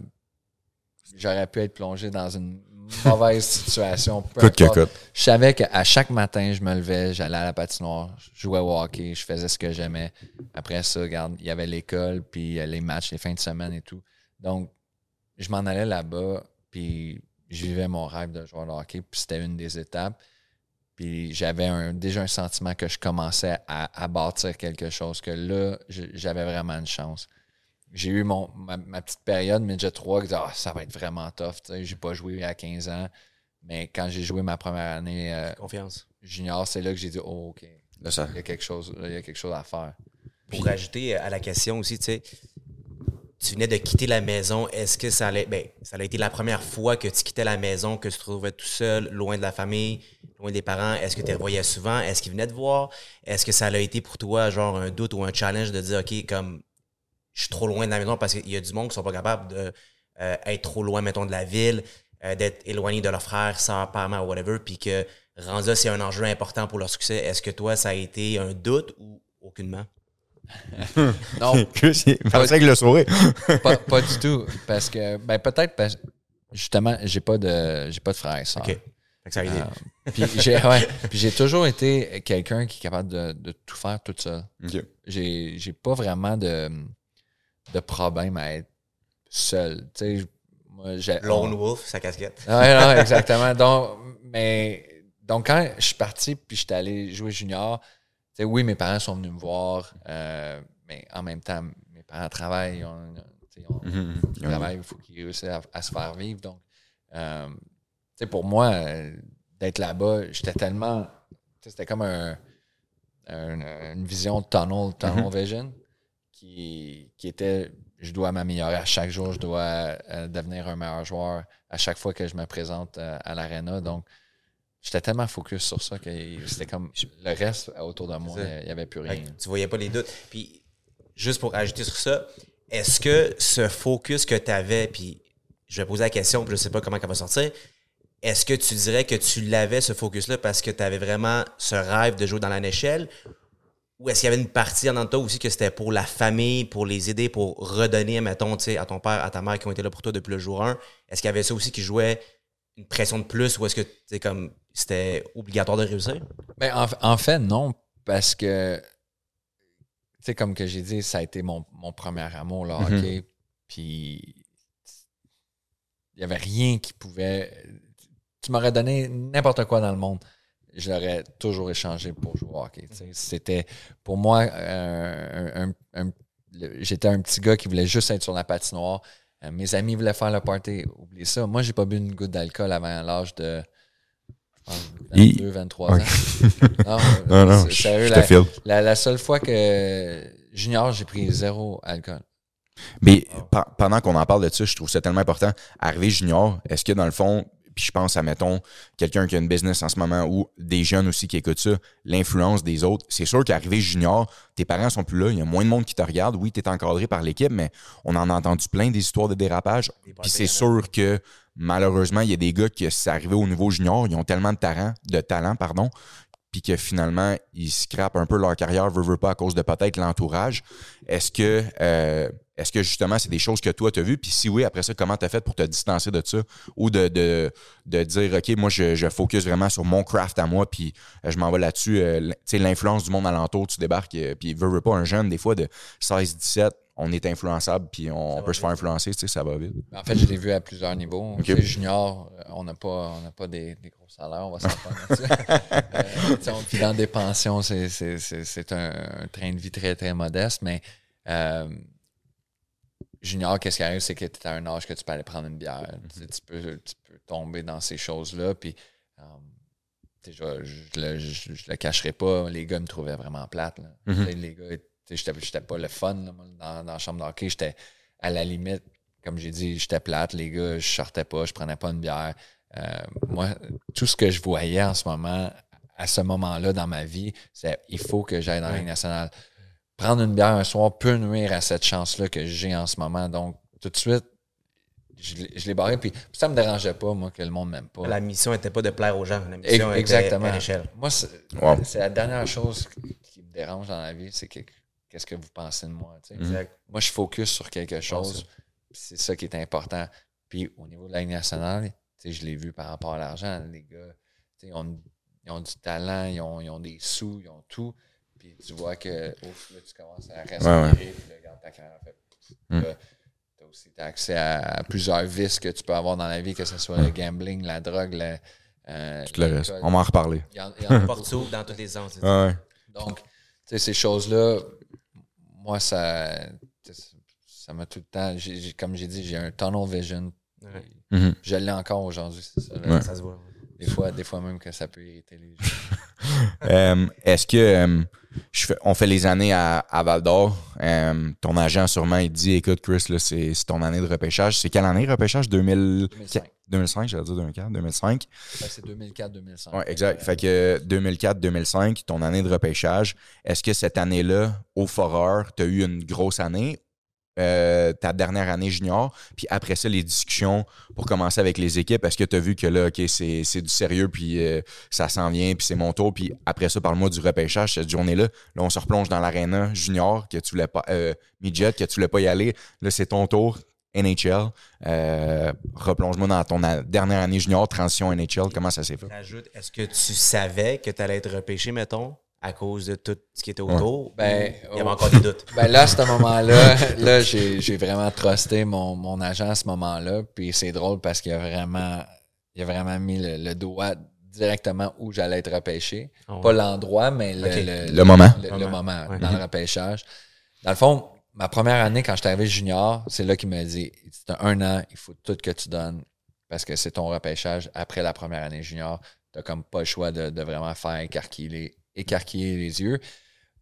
[1.16, 2.62] J'aurais pu être plongé dans une
[3.04, 4.22] mauvaise situation.
[4.22, 4.74] que coûte.
[5.14, 8.70] Je savais qu'à chaque matin, je me levais, j'allais à la patinoire, je jouais au
[8.78, 10.12] hockey, je faisais ce que j'aimais.
[10.54, 13.72] Après ça, regarde, il y avait l'école, puis euh, les matchs, les fins de semaine
[13.72, 14.02] et tout.
[14.40, 14.70] Donc,
[15.36, 19.42] je m'en allais là-bas, puis je vivais mon rêve de joueur de hockey, puis c'était
[19.44, 20.18] une des étapes.
[20.96, 25.30] Puis j'avais un- déjà un sentiment que je commençais à, à bâtir quelque chose, que
[25.30, 27.28] là, j'avais vraiment une chance.
[27.92, 30.92] J'ai eu mon, ma, ma petite période midget 3 qui disait Ah, ça va être
[30.92, 31.56] vraiment tough.
[31.64, 33.08] tu sais, J'ai pas joué à 15 ans.
[33.64, 36.06] Mais quand j'ai joué ma première année euh, Confiance.
[36.22, 37.66] junior, c'est là que j'ai dit Oh, OK,
[38.00, 39.94] Là, ça- il y a quelque chose, là, il y a quelque chose à faire.
[40.48, 42.22] Pour rajouter à la question aussi, tu sais,
[43.40, 44.68] tu venais de quitter la maison.
[44.68, 47.56] Est-ce que ça allait, ben, ça a été la première fois que tu quittais la
[47.56, 50.00] maison, que tu te trouvais tout seul, loin de la famille,
[50.38, 50.94] loin des parents?
[50.94, 52.00] Est-ce que tu les revoyais souvent?
[52.00, 52.90] Est-ce qu'ils venaient te voir?
[53.24, 56.00] Est-ce que ça a été pour toi, genre, un doute ou un challenge de dire,
[56.00, 56.62] OK, comme,
[57.38, 59.04] je suis trop loin de la maison parce qu'il y a du monde qui sont
[59.04, 59.72] pas capables de
[60.20, 61.84] euh, être trop loin, mettons, de la ville,
[62.24, 66.00] euh, d'être éloigné de leurs frères, sœurs, parents, whatever, puis que rendu là, c'est un
[66.00, 67.14] enjeu important pour leur succès.
[67.18, 69.86] Est-ce que toi, ça a été un doute ou aucunement?
[71.40, 73.04] Non, pensait avec le sourire.
[73.62, 74.46] pas, pas du tout.
[74.66, 75.96] Parce que, ben peut-être parce
[76.50, 78.66] justement, j'ai pas de j'ai pas de frères et sœurs.
[78.66, 78.78] OK.
[79.30, 79.58] Ça a aidé.
[79.58, 83.76] Euh, puis j'ai ouais, puis j'ai toujours été quelqu'un qui est capable de, de tout
[83.76, 84.42] faire tout seul.
[84.64, 84.82] OK.
[85.06, 86.70] J'ai j'ai pas vraiment de,
[87.72, 88.68] de problème à être
[89.28, 89.88] seul.
[89.94, 90.26] Tu sais,
[90.70, 91.20] moi, j'ai.
[91.20, 92.44] Lone Wolf, sa casquette.
[92.48, 93.54] Ouais, non, exactement.
[93.54, 97.86] Donc, mais, donc, quand je suis parti puis je suis allé jouer junior, tu
[98.34, 102.28] sais, oui, mes parents sont venus me voir, euh, mais en même temps, mes parents
[102.28, 103.20] travaillent, ils ont- tu
[103.50, 104.20] sais, ils ont- Mhm.
[104.36, 106.40] ils travaillent, il faut qu'ils réussissent à, à se faire vivre.
[106.40, 106.60] Donc,
[107.14, 107.54] euh, tu
[108.16, 109.16] sais, pour moi, euh,
[109.58, 111.06] d'être là-bas, j'étais tellement.
[111.60, 112.38] C'était comme un,
[113.26, 115.72] un- une vision de tunnel, tunnel vision,
[116.38, 121.04] qui, qui était je dois m'améliorer à chaque jour, je dois euh, devenir un meilleur
[121.04, 123.80] joueur à chaque fois que je me présente euh, à l'arena.
[123.80, 124.04] Donc,
[124.80, 126.10] j'étais tellement focus sur ça que
[126.46, 126.92] c'était comme
[127.24, 129.24] le reste autour de moi, il n'y avait plus rien.
[129.38, 130.06] tu voyais pas les doutes.
[130.30, 130.62] Puis,
[131.16, 132.26] juste pour ajouter sur ça,
[132.70, 135.20] est-ce que ce focus que tu avais, puis
[135.66, 137.50] je vais poser la question, puis je sais pas comment elle va sortir,
[138.22, 141.74] est-ce que tu dirais que tu l'avais, ce focus-là, parce que tu avais vraiment ce
[141.74, 143.08] rêve de jouer dans la échelle?
[143.98, 145.90] Ou est-ce qu'il y avait une partie en dedans de toi aussi que c'était pour
[145.90, 149.42] la famille, pour les aider, pour redonner, mettons, tu sais, à ton père, à ta
[149.42, 150.78] mère qui ont été là pour toi depuis le jour 1?
[151.08, 152.20] Est-ce qu'il y avait ça aussi qui jouait
[152.76, 156.20] une pression de plus ou est-ce que tu sais, comme c'était obligatoire de réussir?
[156.58, 157.74] Ben, en, en fait, non,
[158.04, 158.84] parce que, tu
[160.26, 162.98] sais, comme que j'ai dit, ça a été mon, mon premier amour, le Mhm.
[162.98, 163.24] hockey.
[163.66, 164.44] Puis,
[166.14, 167.52] il n'y avait rien qui pouvait.
[168.42, 170.20] Tu m'aurais donné n'importe quoi dans le monde.
[170.74, 172.88] Je l'aurais toujours échangé pour jouer au hockey.
[173.12, 173.66] C'était,
[174.04, 176.10] pour moi, un- un- un-
[176.52, 179.00] le- j'étais un petit gars qui voulait juste être sur la patinoire.
[179.44, 180.84] Euh, mes amis voulaient faire le party.
[180.96, 181.46] Oubliez ça.
[181.46, 183.62] Moi, j'ai pas bu une goutte d'alcool avant l'âge de
[185.14, 185.98] Il- 22, 23 ans.
[186.86, 186.98] Non,
[187.28, 188.12] Non, non, je, je
[188.64, 190.22] la, seule fois que
[190.52, 192.20] junior, j'ai pris zéro alcool.
[193.00, 195.50] Mais pe- pendant qu'on en parle de ça, je trouve ça tellement important.
[195.78, 197.44] Arrivé junior, est-ce que dans le fond,
[197.78, 198.58] puis je pense à, mettons,
[198.96, 201.78] quelqu'un qui a une business en ce moment ou des jeunes aussi qui écoutent ça,
[202.04, 205.44] l'influence des autres, c'est sûr qu'arrivé junior, tes parents sont plus là, il y a
[205.44, 206.34] moins de monde qui te regarde.
[206.34, 207.70] Oui, tu es encadré par l'équipe, mais
[208.04, 209.92] on en a entendu plein des histoires de dérapage.
[210.02, 211.20] Puis c'est sûr que
[211.54, 214.52] malheureusement, il y a des gars qui, c'est arrivé au niveau junior, ils ont tellement
[214.52, 215.88] de talent, de talent, pardon,
[216.50, 219.62] puis que finalement, ils scrapent un peu leur carrière, veut, veut pas, à cause de
[219.62, 220.64] peut-être l'entourage.
[221.06, 224.18] Est-ce que, euh, est-ce que justement, c'est des choses que toi, tu as vues?
[224.18, 226.38] Puis si oui, après ça, comment tu as fait pour te distancer de ça?
[226.76, 227.50] Ou de, de,
[227.86, 230.92] de dire, OK, moi, je, je focus vraiment sur mon craft à moi, puis
[231.24, 232.00] euh, je m'en vais là-dessus.
[232.00, 235.04] Euh, tu sais, l'influence du monde alentour, tu débarques, euh, puis veut, veut pas, un
[235.04, 235.68] jeune, des fois, de
[236.02, 239.72] 16-17, on est influençable, puis on, peut se faire influencer, tu sais, ça va vite.
[239.94, 241.36] En fait, je l'ai vu à plusieurs niveaux.
[241.38, 241.44] Ok.
[241.44, 244.58] Tu sais, Junior, euh, on n'a pas, on pas des, des gros salaires, on va
[244.58, 244.96] s'entendre.
[245.70, 250.12] Euh, tu sais, Puis dans des pensions, c'est, un, un train de vie très, très
[250.12, 250.80] modeste, mais
[251.28, 251.68] euh,
[253.20, 255.22] Junior, qu'est-ce qui arrive, c'est que tu es à un âge que tu peux aller
[255.22, 255.86] prendre une bière.
[256.14, 258.54] Tu, peux, tu peux tomber dans ces choses-là.
[258.54, 258.74] Puis,
[259.18, 259.22] euh,
[260.26, 260.32] je,
[260.64, 263.78] je, le, je, je le cacherai pas, les gars me trouvaient vraiment plate.
[263.78, 264.14] là.
[264.14, 264.76] Sais, Les gars,
[265.10, 267.48] j'étais, pas le fun là, dans, dans la chambre d'hockey.
[267.48, 267.74] J'étais
[268.20, 268.82] à la limite,
[269.24, 270.32] comme j'ai dit, j'étais plate.
[270.32, 272.34] Les gars, je sortais pas, je prenais pas une bière.
[272.76, 272.82] Euh,
[273.28, 273.48] moi,
[273.94, 275.50] tout ce que je voyais en ce moment,
[275.96, 279.30] à ce moment-là dans ma vie, c'est il faut que j'aille dans la Ligue nationale.
[279.98, 283.28] Prendre une bière un soir peut nuire à cette chance-là que j'ai en ce moment.
[283.28, 284.24] Donc, tout de suite,
[285.16, 285.98] je, l'ai- je l'ai barré.
[285.98, 288.06] Puis ça me dérangeait pas, moi, que le monde m'aime pas.
[288.06, 289.42] La mission n'était pas de plaire aux gens.
[289.50, 290.46] La mission Exactement.
[290.46, 290.88] était à l'échelle.
[290.96, 291.78] Moi, c'est Wow.
[291.84, 292.88] c'est la dernière chose
[293.22, 294.60] qui me dérange dans la vie, c'est que
[295.08, 296.16] qu'est-ce que vous pensez de moi.
[296.22, 296.40] tu sais.
[296.40, 296.78] Exact.
[296.88, 298.46] Moi, je focus sur quelque chose.
[298.92, 300.06] C'est ça qui est important.
[300.48, 303.18] Puis au niveau de la Ligue nationale, tu sais, je l'ai vu par rapport à
[303.18, 303.60] l'argent.
[303.70, 303.98] Les gars,
[304.58, 304.96] tu sais, ils ont,
[305.44, 307.92] ils ont du talent, ils ont, ils ont des sous, ils ont tout.
[308.38, 310.74] Puis tu vois que ouf, là, tu commences à respirer.
[310.82, 310.94] Ouais, ouais.
[310.96, 312.16] Puis là, regarde, ta carrière fait.
[312.70, 312.80] Mm.
[312.80, 316.54] Tu as aussi t'as accès à, plusieurs vices que tu peux avoir dans la vie,
[316.54, 318.36] que ce soit le gambling, la drogue, le,
[318.88, 319.72] euh, Tout le reste.
[319.82, 320.42] On va en reparler.
[320.52, 322.56] Il y en- il y en a s'ouvre dans tous les ouais.
[322.88, 323.22] Donc, tu
[323.66, 324.60] sais, ces choses-là,
[325.56, 326.48] moi, ça
[327.46, 328.34] ça m'a tout le temps.
[328.38, 330.32] j'ai- j'ai- comme j'ai dit, j'ai un tunnel vision.
[330.62, 330.82] Ouais.
[331.10, 331.34] Mhm.
[331.42, 332.74] Je l'ai encore aujourd'hui, c'est ça.
[332.76, 332.88] là.
[332.96, 333.02] Ouais.
[333.02, 333.38] Ça se voit.
[333.78, 337.06] Des, fois, des fois même que ça peut irriter les gens.
[337.24, 338.04] Est-ce que
[338.52, 340.56] je fais- on fait les années à, à Val d'Or?
[341.40, 344.58] ton agent sûrement il dit écoute Chris, c'est ton année de repêchage.
[344.58, 345.48] C'est quelle année repêchage?
[345.48, 346.08] 2000...
[346.10, 346.42] 2005.
[346.70, 348.24] 2005, j'allais dire 2004, 2005.
[348.60, 349.76] Ben, c'est 2004-2005.
[349.76, 350.22] Ouais, exact.
[350.22, 355.66] Fait que 2004-2005, ton année de repêchage, est-ce que cette année-là, au Foreur, tu as
[355.66, 356.78] eu une grosse année?
[357.38, 362.04] Euh, ta dernière année junior, puis après ça, les discussions pour commencer avec les équipes.
[362.04, 365.30] Est-ce que tu as vu que là, OK, c'est du sérieux, puis euh, ça s'en
[365.30, 368.24] vient, puis c'est mon tour, puis après ça, parle-moi du repêchage, cette journée-là.
[368.54, 371.94] Là, on se replonge dans l'aréna junior, que tu voulais pas, euh, midget, que tu
[371.94, 372.54] voulais pas y aller.
[372.82, 373.58] Là, c'est ton tour.
[373.94, 374.50] NHL.
[374.86, 379.08] Euh, Replonge-moi dans ton dernière année junior, transition NHL, comment ça s'est fait?
[379.54, 383.42] Est-ce que tu savais que tu allais être repêché, mettons, à cause de tout ce
[383.42, 384.14] qui était autour?
[384.16, 384.92] Ben, il y avait oh.
[384.92, 385.44] encore des doutes?
[385.56, 389.66] Ben là, à ce moment-là, là, j'ai j'ai vraiment trusté mon, mon agent à ce
[389.66, 390.22] moment-là.
[390.34, 392.02] Puis c'est drôle parce qu'il a vraiment,
[392.54, 393.94] il a vraiment mis le, le doigt
[394.30, 396.12] directement où j'allais être repêché.
[396.28, 396.40] Ah ouais.
[396.42, 398.30] Pas l'endroit, mais le, le, Le moment.
[398.42, 398.70] Le, le Moment.
[398.70, 399.18] moment Ouais.
[399.18, 400.04] dans le repêchage.
[400.62, 403.64] Dans le fond, ma première année, quand je suis arrivé junior, c'est là qu'il m'a
[403.64, 403.90] dit
[404.26, 406.02] Tu as un an, il faut tout que tu donnes
[406.48, 409.00] parce que c'est ton repêchage après la première année junior.
[409.32, 412.98] Tu n'as comme pas le choix de, de vraiment faire écarquiller écarquiller les yeux.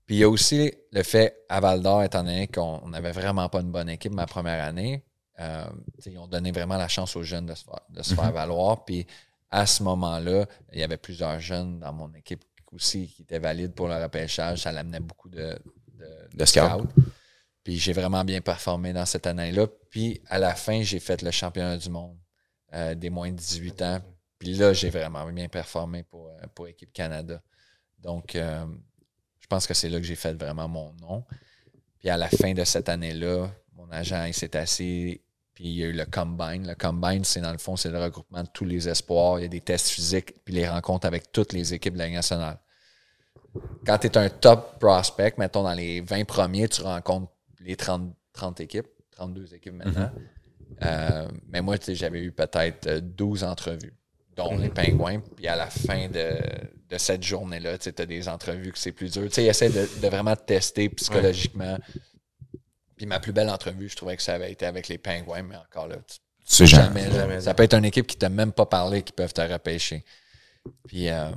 [0.06, 3.48] Puis il y a aussi le fait, à Val d'Or, étant donné qu'on n'avait vraiment
[3.48, 5.04] pas une bonne équipe ma première année,
[5.40, 5.66] euh,
[6.06, 8.84] ils ont donné vraiment la chance aux jeunes de se faire, de se faire valoir.
[8.84, 9.06] Puis
[9.50, 13.74] à ce moment-là, il y avait plusieurs jeunes dans mon équipe aussi qui étaient valides
[13.74, 14.60] pour le repêchage.
[14.62, 15.58] Ça l'amenait beaucoup de,
[15.94, 16.88] de, De scouts.
[17.64, 19.66] Puis j'ai vraiment bien performé dans cette année-là.
[19.90, 22.16] Puis à la fin, j'ai fait le championnat du monde
[22.74, 24.00] euh, des moins de 18 ans.
[24.38, 27.42] Puis là, j'ai vraiment bien performé pour, euh, pour Équipe Canada.
[28.06, 28.64] Donc, euh,
[29.40, 31.24] je pense que c'est là que j'ai fait vraiment mon nom.
[31.98, 35.20] Puis à la fin de cette année-là, mon agent il s'est assis,
[35.54, 36.68] puis il y a eu le Combine.
[36.68, 39.40] Le Combine, c'est dans le fond, c'est le regroupement de tous les espoirs.
[39.40, 42.06] Il y a des tests physiques, puis les rencontres avec toutes les équipes de la
[42.06, 42.60] Ligue nationale.
[43.84, 48.14] Quand tu es un top prospect, mettons dans les 20 premiers, tu rencontres les 30,
[48.34, 50.10] 30 équipes, 32 équipes maintenant.
[50.84, 53.94] Euh, mais moi, j'avais eu peut-être euh, 12 entrevues,
[54.36, 55.20] dont les pingouins.
[55.34, 56.38] Puis à la fin de,
[56.88, 59.28] de cette journée-là, tu as des entrevues que c'est plus dur.
[59.30, 61.78] Tu essaient de, de vraiment te tester psychologiquement.
[62.96, 65.56] Puis ma plus belle entrevue, je trouvais que ça avait été avec les pingouins, mais
[65.56, 67.02] encore là, tu- sais jamais.
[67.04, 67.40] jamais, jamais.
[67.42, 70.04] Ça peut être une équipe qui t'a même pas parlé, qui peuvent te repêcher.
[70.86, 71.30] Puis euh,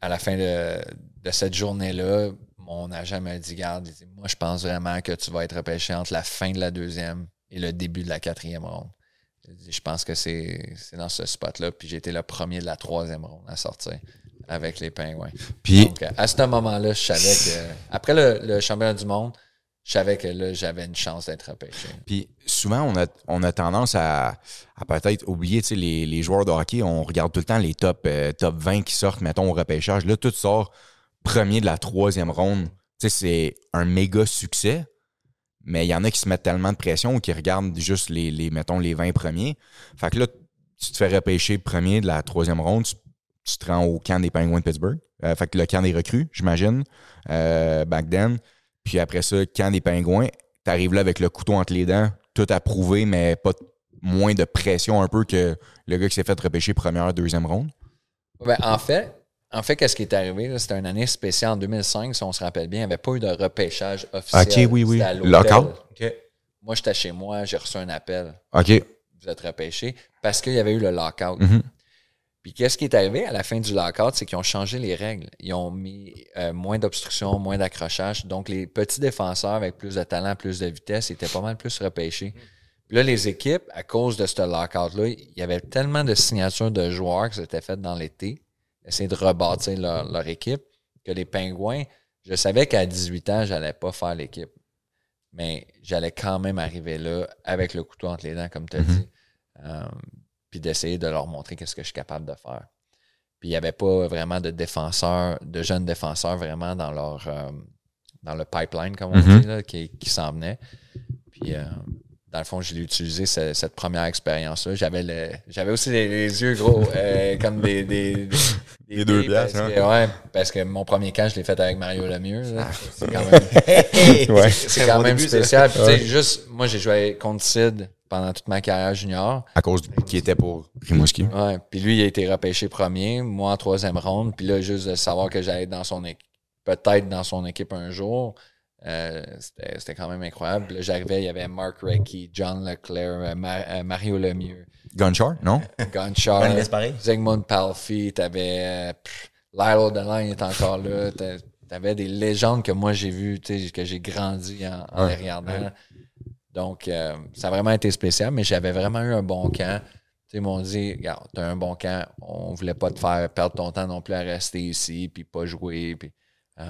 [0.00, 0.80] à la fin de,
[1.22, 5.12] de cette journée-là, mon agent m'a dit Garde, il dit, moi, je pense vraiment que
[5.12, 8.20] tu vas être repêché entre la fin de la deuxième et le début de la
[8.20, 8.90] quatrième ronde.
[9.68, 11.72] Je pense que c'est c'est dans ce spot-là.
[11.72, 13.98] Puis j'ai été le premier de la troisième ronde à sortir
[14.48, 15.30] avec les pingouins.
[15.62, 17.72] Puis, Donc, à ce moment-là, je savais que.
[17.90, 19.32] Après le, le championnat du monde,
[19.88, 21.88] je savais que là, j'avais une chance d'être repêché.
[22.04, 24.38] Puis souvent, on a, on a tendance à,
[24.76, 26.82] à peut-être oublier tu sais, les, les joueurs de hockey.
[26.82, 30.04] On regarde tout le temps les top, euh, top 20 qui sortent, mettons, au repêchage.
[30.04, 30.72] Là, tout sort
[31.24, 32.68] premier de la troisième ronde.
[33.00, 34.84] Tu sais, c'est un méga succès.
[35.64, 38.10] Mais il y en a qui se mettent tellement de pression ou qui regardent juste
[38.10, 39.56] les, les, mettons, les 20 premiers.
[39.96, 42.94] Fait que là, tu te fais repêcher premier de la troisième ronde, tu,
[43.48, 44.98] tu te rends au camp des Penguins de Pittsburgh.
[45.24, 46.84] Euh, fait que le camp des recrues, j'imagine,
[47.30, 48.38] euh, back then.
[48.84, 50.28] Puis après ça, camp des Pingouins,
[50.64, 53.52] t'arrives là avec le couteau entre les dents, tout approuvé, mais pas
[54.00, 55.56] moins de pression un peu que
[55.86, 57.70] le gars qui s'est fait repêcher première, deuxième ronde.
[58.44, 59.12] Ben, en fait,
[59.50, 60.48] en fait, qu'est-ce qui est arrivé?
[60.48, 62.80] là, C'était une année spéciale en 2005, si on se rappelle bien.
[62.80, 64.66] Il n'y avait pas eu de repêchage officiel.
[64.66, 65.02] Ok, oui, oui.
[65.90, 66.14] OK.
[66.62, 68.34] Moi, j'étais chez moi, j'ai reçu un appel.
[68.52, 68.84] OK.
[69.20, 71.40] Vous êtes repêché parce qu'il y avait eu le lockout.
[71.40, 71.62] Mhm.
[72.48, 74.94] Puis qu'est-ce qui est arrivé à la fin du lockout, c'est qu'ils ont changé les
[74.94, 75.28] règles.
[75.38, 78.24] Ils ont mis euh, moins d'obstruction, moins d'accrochage.
[78.24, 81.78] Donc, les petits défenseurs avec plus de talent, plus de vitesse étaient pas mal plus
[81.78, 82.32] repêchés.
[82.86, 86.70] Puis là, les équipes, à cause de ce lockout-là, il y avait tellement de signatures
[86.70, 88.40] de joueurs qui s'étaient faites dans l'été,
[88.86, 90.62] essayer de rebâtir leur, leur équipe,
[91.04, 91.82] que les Pingouins,
[92.24, 94.52] je savais qu'à 18 ans, j'allais pas faire l'équipe.
[95.34, 98.80] Mais j'allais quand même arriver là avec le couteau entre les dents, comme tu as
[98.80, 99.08] dit.
[99.64, 99.82] Euh,
[100.50, 102.64] puis d'essayer de leur montrer qu'est-ce que je suis capable de faire.
[103.40, 107.50] Puis il n'y avait pas vraiment de défenseurs, de jeunes défenseurs vraiment dans leur euh,
[108.22, 109.40] dans le pipeline, comme on Mhm.
[109.40, 110.58] dit, là, qui, qui s'en venait.
[111.30, 111.62] Puis euh,
[112.32, 114.74] dans le fond, j'ai utilisé ce- cette première expérience-là.
[114.74, 118.26] J'avais j'avais aussi les, les yeux gros, euh, comme des, des, des-
[118.88, 119.70] des Les deux parce hein.
[119.72, 122.42] que, ouais, parce que mon premier camp, je l'ai fait avec Mario Lemieux.
[122.58, 122.68] Ah.
[122.92, 123.40] C'est quand même
[124.36, 124.50] Ouais.
[124.50, 125.70] c'est quand même spécial.
[125.70, 129.44] Puis, juste, moi, j'ai joué contre Sid pendant toute ma carrière junior.
[129.54, 131.24] À cause du qui était pour Rimouski.
[131.24, 131.58] Ouais.
[131.70, 134.34] Puis lui, il a été repêché premier, moi en troisième ronde.
[134.36, 136.26] Puis là, juste de savoir que j'allais être dans son équipe,
[136.64, 138.34] peut-être dans son équipe un jour,
[138.86, 140.66] euh, c'était c'était quand même incroyable.
[140.66, 144.66] Puis là, j'arrivais, il y avait Mark Recchi, John Leclerc, euh, euh, Mario Lemieux,
[144.96, 145.60] Gunchar, non?
[146.54, 146.94] Lesparé.
[147.00, 148.92] Zygmunt Palfi, t'avais
[149.52, 151.10] Lyle O'Deline est encore là.
[151.12, 151.36] T'a-
[151.68, 155.10] T'avais des légendes que moi j'ai vues, tu sais, que j'ai grandi en, en Ouais.
[155.10, 155.70] les regardant.
[156.58, 159.80] Donc, euh, ça a vraiment été spécial, mais j'avais vraiment eu un bon camp.
[160.32, 163.70] Ils m'ont dit, regarde, t'as un bon camp, on voulait pas te faire perdre ton
[163.70, 165.94] temps non plus à rester ici, puis pas jouer.
[165.94, 166.10] Puis,
[166.58, 166.64] euh,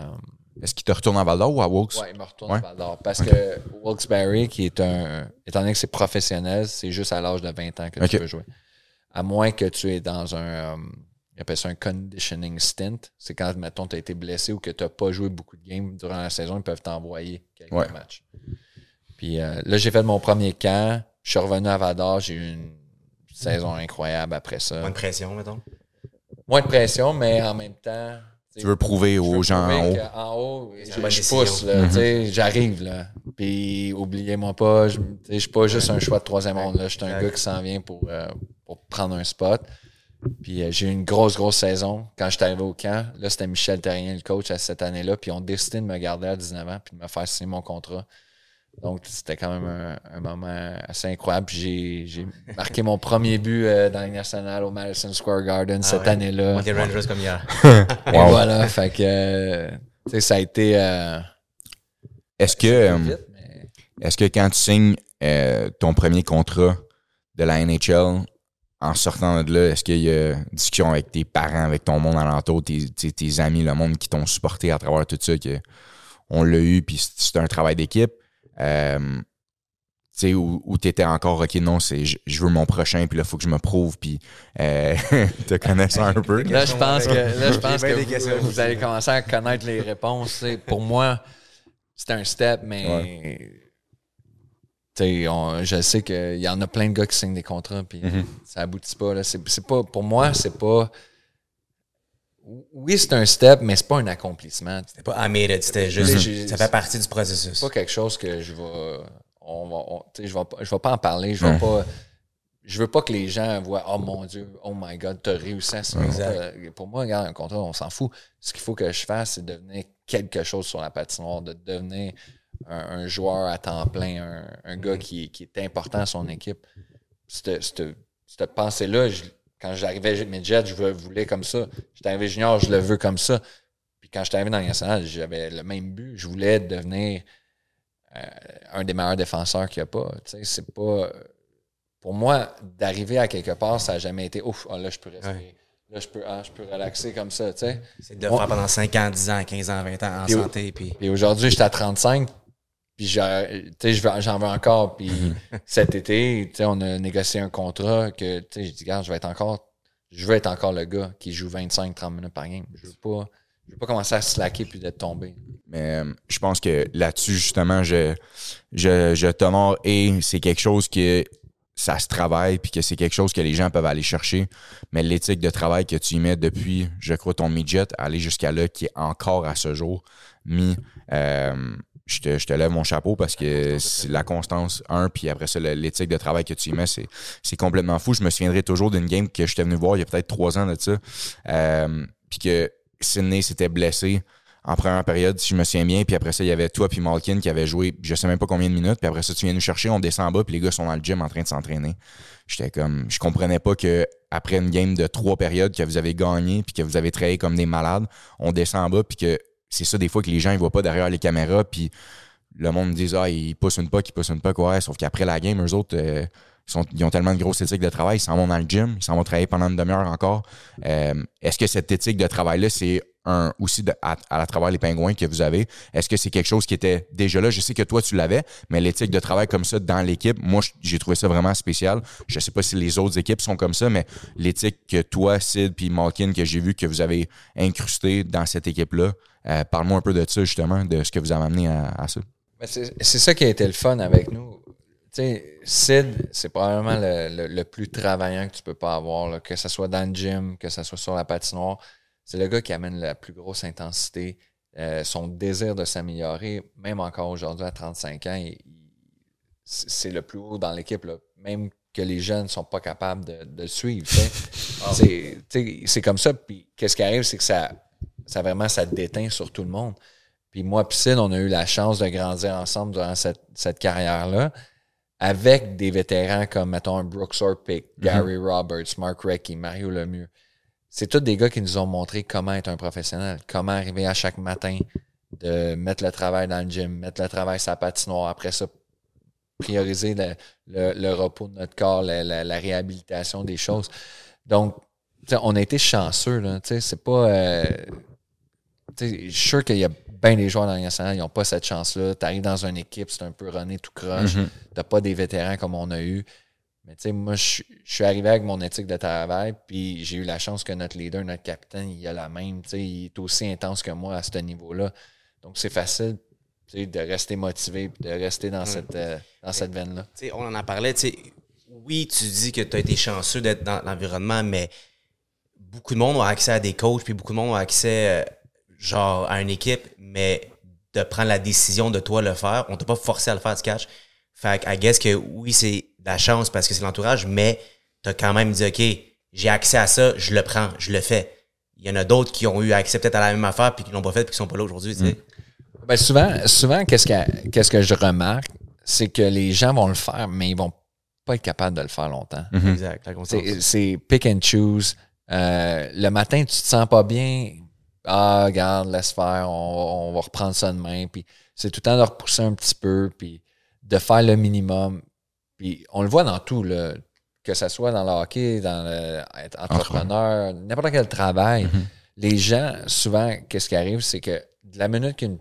[0.62, 1.94] Est-ce qu'il te retourne à Val d'Or ou à Wilkes?
[2.02, 2.58] Ouais, il me retourne Ouais.
[2.58, 2.98] à Val d'Or.
[3.02, 5.30] Parce que Wilkes-Barre, qui est un.
[5.46, 8.26] Étant donné que c'est professionnel, c'est juste à l'âge de 20 ans que tu peux
[8.26, 8.44] jouer.
[9.10, 10.74] À moins que tu es dans un.
[10.74, 10.76] euh,
[11.36, 12.98] ils appellent ça un conditioning stint.
[13.16, 15.62] C'est quand, mettons, tu as été blessé ou que tu n'as pas joué beaucoup de
[15.64, 17.88] games durant la saison, ils peuvent t'envoyer quelques Ouais.
[17.92, 18.24] matchs.
[19.18, 21.02] Puis euh, là, j'ai fait mon premier camp.
[21.22, 22.20] Je suis revenu à Vador.
[22.20, 22.70] J'ai eu une
[23.34, 24.80] saison incroyable après ça.
[24.80, 25.60] Moins de pression, mettons.
[26.46, 28.16] Moins de pression, mais en même temps.
[28.56, 29.94] Tu veux prouver je aux veux gens en haut.
[29.94, 33.06] qu'en haut, je, je pousse, là, tu sais, j'arrive, là.
[33.36, 36.76] Puis, oubliez-moi pas, je, tu sais, je suis pas juste un choix de troisième ronde,
[36.76, 36.88] là.
[36.88, 38.26] Je suis un gars qui s'en vient pour, euh,
[38.66, 39.60] pour prendre un spot.
[40.42, 42.06] Puis, euh, j'ai eu une grosse, grosse saison.
[42.16, 45.16] Quand j'étais arrivé au camp, là, c'était Michel Terrien, le coach, à cette année-là.
[45.16, 47.62] Puis, on décidé de me garder à 19 ans puis de me faire signer mon
[47.62, 48.06] contrat.
[48.82, 51.46] Donc, c'était quand même un, un moment assez incroyable.
[51.46, 55.42] Puis, j'ai- j'ai marqué mon premier but euh, dans la Ligue nationale au Madison Square
[55.42, 56.08] Garden cette ouais.
[56.08, 56.54] année-là.
[56.54, 57.44] Contre les Rangers comme hier.
[57.64, 58.28] Et Wow.
[58.28, 59.70] voilà, fait que, euh,
[60.06, 60.76] tu sais, ça a été.
[60.76, 61.18] euh,
[62.38, 66.76] Est-ce que, euh, mais- est-ce que quand tu signes euh, ton premier contrat
[67.34, 68.20] de la NHL,
[68.80, 72.16] en sortant de là, est-ce qu'il y a discussion avec tes parents, avec ton monde
[72.16, 75.58] alentour, tes, tes, tes amis, le monde qui t'ont supporté à travers tout ça, que
[76.30, 78.12] on l'a eu, puis c'est un travail d'équipe?
[78.60, 78.98] Euh,
[80.12, 83.16] tu sais, où, où t'étais encore, OK, non, c'est je, je veux mon prochain, puis
[83.18, 84.18] là, il faut que je me prouve, puis
[84.58, 84.96] euh,
[85.46, 86.42] te connaissant un peu.
[86.42, 89.80] Là, je pense que, là, je pense que vous, vous allez commencer à connaître les
[89.80, 90.40] réponses.
[90.44, 90.58] tu.
[90.58, 91.22] Pour moi,
[91.94, 93.38] c'était un step, mais
[94.96, 97.42] tu sais, on- je sais qu'il y en a plein de gars qui signent des
[97.44, 98.24] contrats, puis Mhm.
[98.44, 99.14] ça aboutit pas.
[99.14, 99.22] Là.
[99.22, 99.84] C'est, c'est pas.
[99.84, 100.90] Pour moi, c'est pas.
[102.72, 104.80] Oui, c'est un step, mais c'est pas un accomplissement.
[104.86, 106.48] C'était pas I made it, c'était juste.
[106.48, 107.52] Ça fait partie du processus.
[107.58, 108.98] C'est pas quelque chose que je vais.
[109.40, 111.34] On va, on- tu sais, je vais, pas- je vais pas en parler.
[111.34, 111.58] Je vais Ouais.
[111.58, 111.84] pas.
[112.62, 115.74] Je veux pas que les gens voient Oh mon Dieu, oh my God, t'as réussi
[115.74, 116.54] à un Exact.
[116.54, 116.70] contrat.
[116.74, 118.10] Pour moi, regarde, un contrat, on s'en fout.
[118.40, 122.12] Ce qu'il faut que je fasse, c'est devenir quelque chose sur la patinoire, de devenir
[122.66, 126.28] un, un joueur à temps plein, un, un gars qui, qui est important à son
[126.28, 126.66] équipe.
[127.26, 129.24] Cette, cette- cette pensée-là, je-
[129.60, 131.66] quand j'arrivais midget, je veux- voulais comme ça.
[131.94, 133.40] J'étais arrivé junior, je le veux comme ça.
[134.00, 136.16] Puis quand j'étais arrivé dans national, j'avais le même but.
[136.16, 137.22] Je voulais devenir
[138.16, 138.20] euh,
[138.72, 140.10] un des meilleurs défenseurs qu'il n'y a pas.
[140.24, 141.10] Tu sais, c'est pas.
[142.00, 145.10] Pour moi, d'arriver à quelque part, ça n'a jamais été ouf, ah, là, je peux
[145.10, 145.34] respirer.
[145.34, 145.54] Ouais.
[145.90, 147.52] Là, je peux, ah, je peux relaxer comme ça.
[147.52, 147.80] Tu sais.
[147.98, 150.34] C'est de le faire pendant 5 ans, 10 ans, 15 ans, 20 ans en Puis
[150.34, 150.72] santé.
[150.72, 150.94] Puis...
[150.98, 152.28] Puis aujourd'hui, j'étais à 35.
[152.98, 154.96] Puis j'en veux encore.
[154.96, 155.10] Puis
[155.64, 159.66] cet été, on a négocié un contrat que je dis, regarde, je vais être encore.
[160.10, 162.64] Je veux être encore le gars qui joue 25-30 minutes par game.
[162.74, 163.26] Je veux pas.
[163.66, 165.34] Je veux pas commencer à slacker puis d'être tombé.
[165.68, 168.14] Mais euh, je pense que là-dessus, justement, je,
[168.72, 171.22] je, je t'honore et c'est quelque chose que
[171.76, 174.48] ça se travaille puis que c'est quelque chose que les gens peuvent aller chercher.
[174.90, 178.50] Mais l'éthique de travail que tu y mets depuis, je crois, ton midget, aller jusqu'à
[178.50, 180.02] là, qui est encore à ce jour
[180.46, 180.76] mis,
[181.12, 181.76] euh,
[182.08, 185.46] je, te, je te lève mon chapeau parce que c'est la constance, un, puis après
[185.46, 187.06] ça, l'éthique de travail que tu y mets, c'est,
[187.42, 188.14] c'est complètement fou.
[188.14, 190.58] Je me souviendrai toujours d'une game que j'étais venu voir il y a peut-être trois
[190.58, 190.96] ans de ça,
[191.48, 194.22] euh, puis que Sidney s'était blessé
[194.64, 196.04] en première période, si je me souviens bien.
[196.04, 198.38] Puis après ça, il y avait toi puis Malkin qui avait joué je sais même
[198.38, 198.98] pas combien de minutes.
[199.00, 200.84] Puis après ça, tu viens nous chercher, on descend en bas, puis les gars sont
[200.84, 201.94] dans le gym en train de s'entraîner.
[202.46, 206.14] J'étais comme, je comprenais pas que après une game de trois périodes que vous avez
[206.14, 208.06] gagné, puis que vous avez travaillé comme des malades,
[208.38, 209.38] on descend en bas, puis que
[209.68, 211.90] c'est ça des fois que les gens ils voient pas derrière les caméras, puis
[212.56, 214.80] le monde me dit ah ils poussent une pas, ils poussent une pas quoi.
[214.80, 216.24] Sauf qu'après la game, eux autres euh,
[216.92, 219.02] ils, ont tellement de grosse éthique de travail, ils s'en vont dans le gym, ils
[219.02, 220.42] s'en vont travailler pendant une demi-heure encore.
[220.84, 225.14] Euh, Est-ce que cette éthique de travail-là, c'est un aussi à, à travers les pingouins
[225.14, 225.66] que vous avez?
[225.92, 227.50] Est-ce que c'est quelque chose qui était déjà là?
[227.50, 230.62] Je sais que toi, tu l'avais, mais l'éthique de travail comme ça dans l'équipe, moi,
[230.80, 232.02] j'ai trouvé ça vraiment spécial.
[232.26, 235.74] Je sais pas si les autres équipes sont comme ça, mais l'éthique que toi, Sid,
[235.74, 239.12] puis Malkin, que j'ai vu que vous avez incrusté dans cette équipe-là,
[239.48, 242.08] euh, parle-moi un peu de ça, justement, de ce que vous avez amené à, à
[242.08, 242.20] ça.
[243.00, 244.62] C'est ça qui a été le fun avec nous.
[245.10, 249.40] Sais, Sid, c'est probablement le, le- le plus travaillant que tu peux pas avoir, là,
[249.40, 251.78] que ce soit dans le gym, que ce soit sur la patinoire.
[252.24, 254.38] C'est le gars qui amène la plus grosse intensité,
[254.76, 258.44] euh, son désir de s'améliorer, même encore aujourd'hui à 35 ans,
[259.64, 261.06] c'est le plus haut dans l'équipe,
[261.38, 264.06] même que les jeunes ne sont pas capables de, de le suivre.
[264.92, 265.38] sais,
[265.86, 266.34] C'est comme ça.
[266.34, 267.72] Puis qu'est-ce qui arrive, c'est que ça,
[268.28, 269.94] ça vraiment ça déteint sur tout le monde.
[270.50, 274.52] Puis moi, Sid, on a eu la chance de grandir ensemble durant cette, cette carrière-là,
[275.18, 280.28] avec des vétérans comme, mettons, Brooks Orpik, Gary Roberts, Mark Recchi, Mario Lemieux.
[280.88, 284.14] C'est tous des gars qui nous ont montré comment être un professionnel, comment arriver à
[284.14, 284.78] chaque matin,
[285.38, 288.66] de mettre le travail dans le gym, mettre le travail sur la patinoire, après ça,
[289.58, 290.34] prioriser le,
[290.66, 293.90] le- le repos de notre corps, la, la- la réhabilitation des choses.
[294.46, 294.76] Donc,
[295.42, 296.60] on a été chanceux, là.
[296.60, 297.28] Tu sais, c'est pas.
[297.28, 297.64] euh,
[299.06, 301.44] je suis sûr qu'il y a bien des joueurs dans Ligue nationale, ils n'ont pas
[301.44, 302.14] cette chance-là.
[302.14, 304.34] Tu arrives dans une équipe, c'est un peu runné tout croche.
[304.34, 304.48] Mhm.
[304.74, 306.24] Tu pas des vétérans comme on a eu.
[306.84, 310.24] Mais tu sais, moi, je suis arrivé avec mon éthique de travail, puis j'ai eu
[310.24, 312.62] la chance que notre leader, notre capitaine, il a la même.
[312.62, 314.92] Tu sais, il est aussi intense que moi à ce niveau-là.
[315.42, 316.16] Donc, c'est facile.
[316.66, 320.04] tu sais, de rester motivé de rester dans cette, euh, dans cette veine-là.
[320.16, 321.14] Tu sais, on en a parlé, tu sais,
[321.84, 324.70] oui, tu dis que tu as été chanceux d'être dans l'environnement, mais
[325.56, 328.24] beaucoup de monde ont accès à des coachs, puis beaucoup de monde ont accès, euh,
[328.78, 330.50] genre, à une équipe, mais
[330.94, 333.54] de prendre la décision de toi le faire, on t'a pas forcé à le faire
[333.54, 333.86] du catch.
[334.34, 337.60] Fait que, I guess que oui, c'est de la chance parce que c'est l'entourage, mais
[338.02, 338.82] tu as quand même dit, OK,
[339.32, 341.30] j'ai accès à ça, je le prends, je le fais.
[341.76, 343.84] Il y en a d'autres qui ont eu accès peut-être à la même affaire puis
[343.84, 345.18] qui l'ont pas fait puis qui sont pas là aujourd'hui, tu sais.
[345.86, 348.48] Ben, souvent, souvent qu'est-ce que, qu'est-ce que je remarque,
[348.84, 350.72] c'est que les gens vont le faire, mais ils vont
[351.24, 352.44] pas être capables de le faire longtemps.
[352.52, 353.14] Exact.
[353.14, 353.40] constance.
[353.44, 354.96] C'est, c'est pick and choose.
[355.30, 357.52] Euh, le matin, tu te sens pas bien.
[358.04, 361.06] Ah, regarde, laisse faire, on, on va reprendre ça demain.
[361.06, 363.42] Puis c'est tout le temps de repousser un petit peu, puis
[363.82, 365.02] de faire le minimum.
[365.56, 366.94] Puis on le voit dans tout, là,
[367.42, 371.68] que ce soit dans le hockey, dans le, être entrepreneur, n'importe quel travail.
[372.16, 375.38] Les gens, souvent, qu'est-ce qui arrive, c'est que de la minute qu'une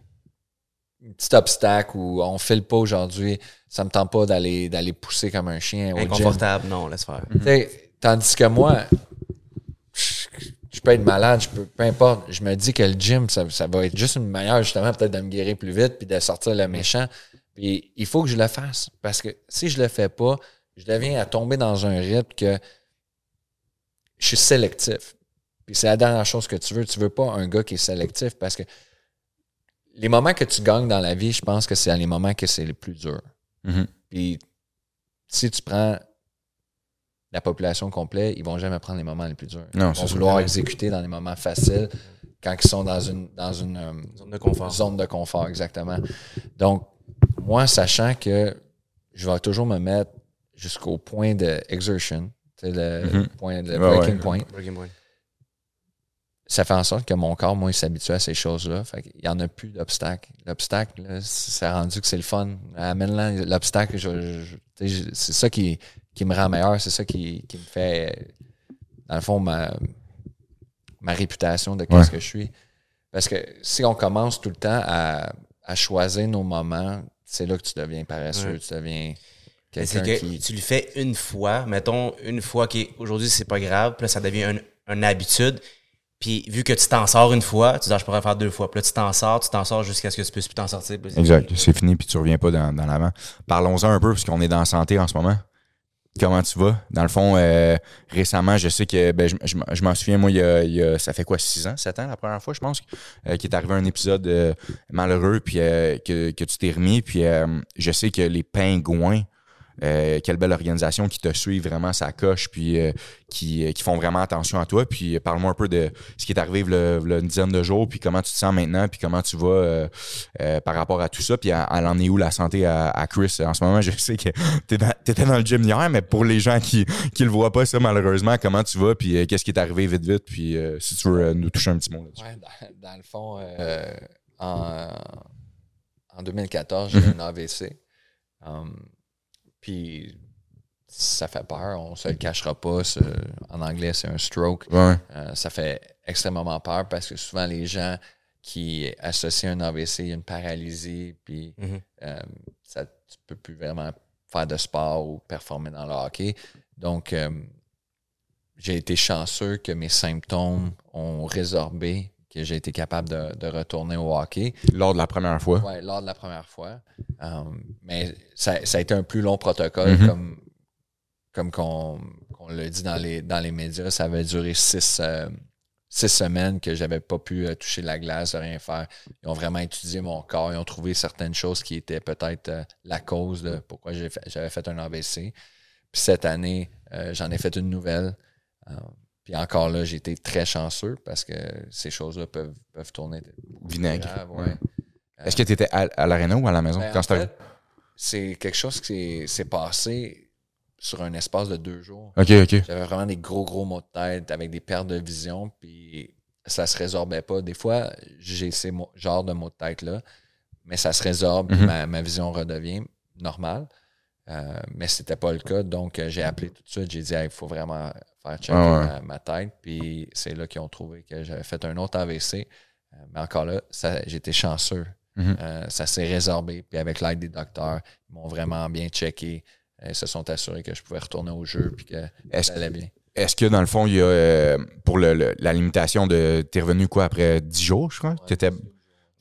[1.06, 5.30] un petit obstacle ou on file pas aujourd'hui, ça me tente pas d'aller d'aller pousser
[5.30, 6.08] comme un chien au gym.
[6.08, 7.24] Inconfortable, non, laisse faire.
[8.00, 8.84] Tandis que moi,
[10.88, 12.32] peux être malade, je peux, peu importe.
[12.32, 15.12] Je me dis que le gym, ça, ça va être juste une manière, justement, peut-être
[15.12, 17.08] de me guérir plus vite puis de sortir le méchant.
[17.54, 18.90] Puis il faut que je le fasse.
[19.02, 20.38] Parce que si je le fais pas,
[20.78, 22.58] je deviens à tomber dans un rythme que
[24.18, 25.16] je suis sélectif.
[25.66, 26.86] Puis c'est la dernière chose que tu veux.
[26.86, 28.64] Tu veux pas un gars qui est sélectif parce que
[29.96, 32.48] les moments que tu gagnes dans la vie, je pense que c'est les moments que
[32.48, 33.22] c'est les plus durs.
[33.66, 33.88] Mhm.
[34.10, 34.40] Puis
[35.28, 35.98] si tu prends
[37.32, 39.66] la population complète, ils vont jamais prendre les moments les plus durs.
[39.74, 41.90] Non, ils vont vouloir exécuter dans les moments faciles
[42.42, 44.72] quand ils sont dans une dans une euh, Zone de confort.
[44.72, 45.98] zone de confort, exactement.
[46.58, 46.88] Donc,
[47.42, 48.56] moi, sachant que
[49.14, 50.12] je vais toujours me mettre
[50.56, 53.28] jusqu'au point de exertion, c'est le Mhm.
[53.38, 54.20] point de Ouais, breaking ouais.
[54.20, 54.88] point, Breaking point.
[56.48, 58.84] ça fait en sorte que mon corps, moi, il s'habitue à ces choses-là.
[58.86, 60.32] Fait qu'il n'y en a plus d'obstacles.
[60.46, 62.58] L'obstacle, ça a rendu que c'est le fun.
[62.76, 63.98] Amène-le, l'obstacle,
[64.80, 65.78] c'est ça qui,
[66.18, 66.82] qui me rend meilleur.
[66.82, 68.34] C'est ça qui, qui me fait,
[69.08, 69.72] dans le fond, ma,
[71.02, 72.18] ma réputation de qu'est-ce Ouais.
[72.18, 72.52] que je suis.
[73.12, 75.32] Parce que si on commence tout le temps à,
[75.64, 78.54] à choisir nos moments, c'est là que tu deviens paresseux.
[78.54, 78.60] Ouais.
[78.60, 79.14] Tu deviens
[79.72, 80.40] quelqu'un que qui...
[80.40, 84.20] tu le fais une fois, mettons une fois qu'aujourd'hui c'est pas grave, puis là ça
[84.20, 85.60] devient un- une habitude.
[86.20, 88.50] Puis vu que tu t'en sors une fois, tu dis ah, je pourrais faire deux
[88.50, 88.72] fois.
[88.72, 90.68] Puis là tu t'en sors, tu t'en sors jusqu'à ce que tu puisses plus t'en
[90.68, 90.98] sortir.
[91.16, 91.52] Exact.
[91.56, 93.12] C'est fini, puis tu reviens pas dans, dans l'avant.
[93.46, 95.38] Parlons-en un peu, parce qu'on est dans la santé en ce moment.
[96.18, 96.82] Comment tu vas?
[96.92, 97.78] Dans le fond, euh,
[98.10, 101.38] récemment, je sais que ben, je, m'en- souviens, moi, il y, a, ça fait quoi,
[101.38, 102.82] six ans, sept ans la première fois, je pense,
[103.28, 104.54] euh, qu'il est arrivé un épisode euh,
[104.92, 107.02] malheureux, puis euh, que, tu t'es remis.
[107.02, 107.24] Puis
[107.78, 109.22] je sais que les pingouins,
[109.84, 112.92] euh, quelle belle organisation qui te suit vraiment sa coche, puis euh,
[113.30, 114.86] qui, euh, qui font vraiment attention à toi.
[114.88, 118.00] Puis parle-moi un peu de ce qui est arrivé le, une dizaine de jours, puis
[118.00, 119.88] comment tu te sens maintenant, puis comment tu vas
[120.66, 121.38] par rapport à tout ça.
[121.38, 123.38] Puis elle en est où la santé à, à Chris?
[123.46, 123.82] En ce moment?
[123.82, 124.30] Je sais que
[124.76, 127.66] dans- t'étais dans le gym hier, mais pour les gens qui qui le voient pas,
[127.66, 131.10] ça, malheureusement, comment tu vas, puis qu'est-ce qui est arrivé vite, vite, puis si tu
[131.10, 132.24] veux nous toucher un petit mot là-dessus.
[132.24, 132.38] Ouais,
[132.82, 133.40] dans, dans le fond,
[134.40, 134.90] en,
[136.16, 137.80] en 2014, j'ai eu un AVC.
[138.46, 138.76] Um,
[139.62, 140.18] puis
[140.88, 142.82] ça fait peur, on se le cachera pas.
[143.50, 144.66] En anglais, c'est un stroke.
[144.72, 144.96] Ouais.
[145.16, 147.98] Euh, ça fait extrêmement peur parce que souvent les gens
[148.42, 151.54] qui associent un AVC une paralysie, puis
[152.02, 152.20] euh,
[152.64, 153.92] ça, tu peux plus vraiment
[154.26, 156.34] faire de sport ou performer dans le hockey.
[156.78, 157.30] Donc, euh,
[158.56, 163.96] j'ai été chanceux que mes symptômes ont résorbé, que j'ai été capable de, de retourner
[163.98, 164.54] au hockey.
[164.74, 165.60] Lors de la première fois.
[165.60, 166.82] Ouais, lors de la première fois.
[167.22, 170.08] Um, mais ça, ça a été un plus long protocole, Mhm.
[170.08, 170.38] comme,
[171.34, 172.00] comme qu'on
[172.50, 173.90] l'a dit dans les, dans les médias.
[173.92, 175.30] Ça avait duré six, euh,
[175.90, 178.88] six semaines que j'avais pas pu euh, toucher la glace, rien faire.
[179.24, 180.52] Ils ont vraiment étudié mon corps.
[180.54, 184.24] Ils ont trouvé certaines choses qui étaient peut-être euh, la cause de pourquoi j'ai fait-
[184.28, 185.34] j'avais fait un AVC.
[185.92, 188.16] Puis cette année, euh, j'en ai fait une nouvelle.
[189.30, 191.34] Euh, puis encore là, j'ai été très chanceux parce que
[191.72, 193.22] ces choses-là peuvent, peuvent tourner.
[193.66, 194.08] Vinaigre.
[194.32, 194.56] ouais.
[195.24, 197.30] Est-ce que tu étais à, à l'aréna ou à la maison Ben, quand c'était
[197.96, 200.30] c'est quelque chose qui s'est- passé
[200.80, 202.14] sur un espace de deux jours.
[202.16, 202.64] Ok, ok.
[202.68, 206.14] J'avais vraiment des gros, gros maux de tête avec des pertes de vision, puis
[206.46, 207.42] ça se résorbait pas.
[207.42, 210.04] Des fois, j'ai ces genres de maux de tête-là,
[210.66, 211.66] mais ça se résorbe, Mhm.
[211.66, 212.84] ma, ma vision redevient
[213.20, 213.68] normale.
[214.30, 216.92] Euh, mais c'était pas le cas, donc euh, j'ai appelé tout de suite.
[216.92, 217.92] J'ai dit, il faut vraiment
[218.30, 218.86] faire checker Ah ouais.
[218.88, 219.54] ma, ma tête.
[219.62, 222.48] Puis c'est là qu'ils ont trouvé que j'avais fait un autre AVC.
[222.94, 223.62] Euh, mais encore là,
[224.06, 224.86] j'étais chanceux.
[225.16, 225.36] Mhm.
[225.42, 226.64] Euh, ça s'est résorbé.
[226.64, 229.44] Puis avec l'aide des docteurs, ils m'ont vraiment bien checké.
[229.84, 231.96] Euh, Ils se sont assurés que je pouvais retourner au jeu puis que
[232.32, 232.88] Est-ce ça allait bien.
[233.16, 236.44] Est-ce que dans le fond, il y a euh, pour le, le- la limitation de.
[236.44, 238.16] T'es revenu quoi après 10 jours, je crois?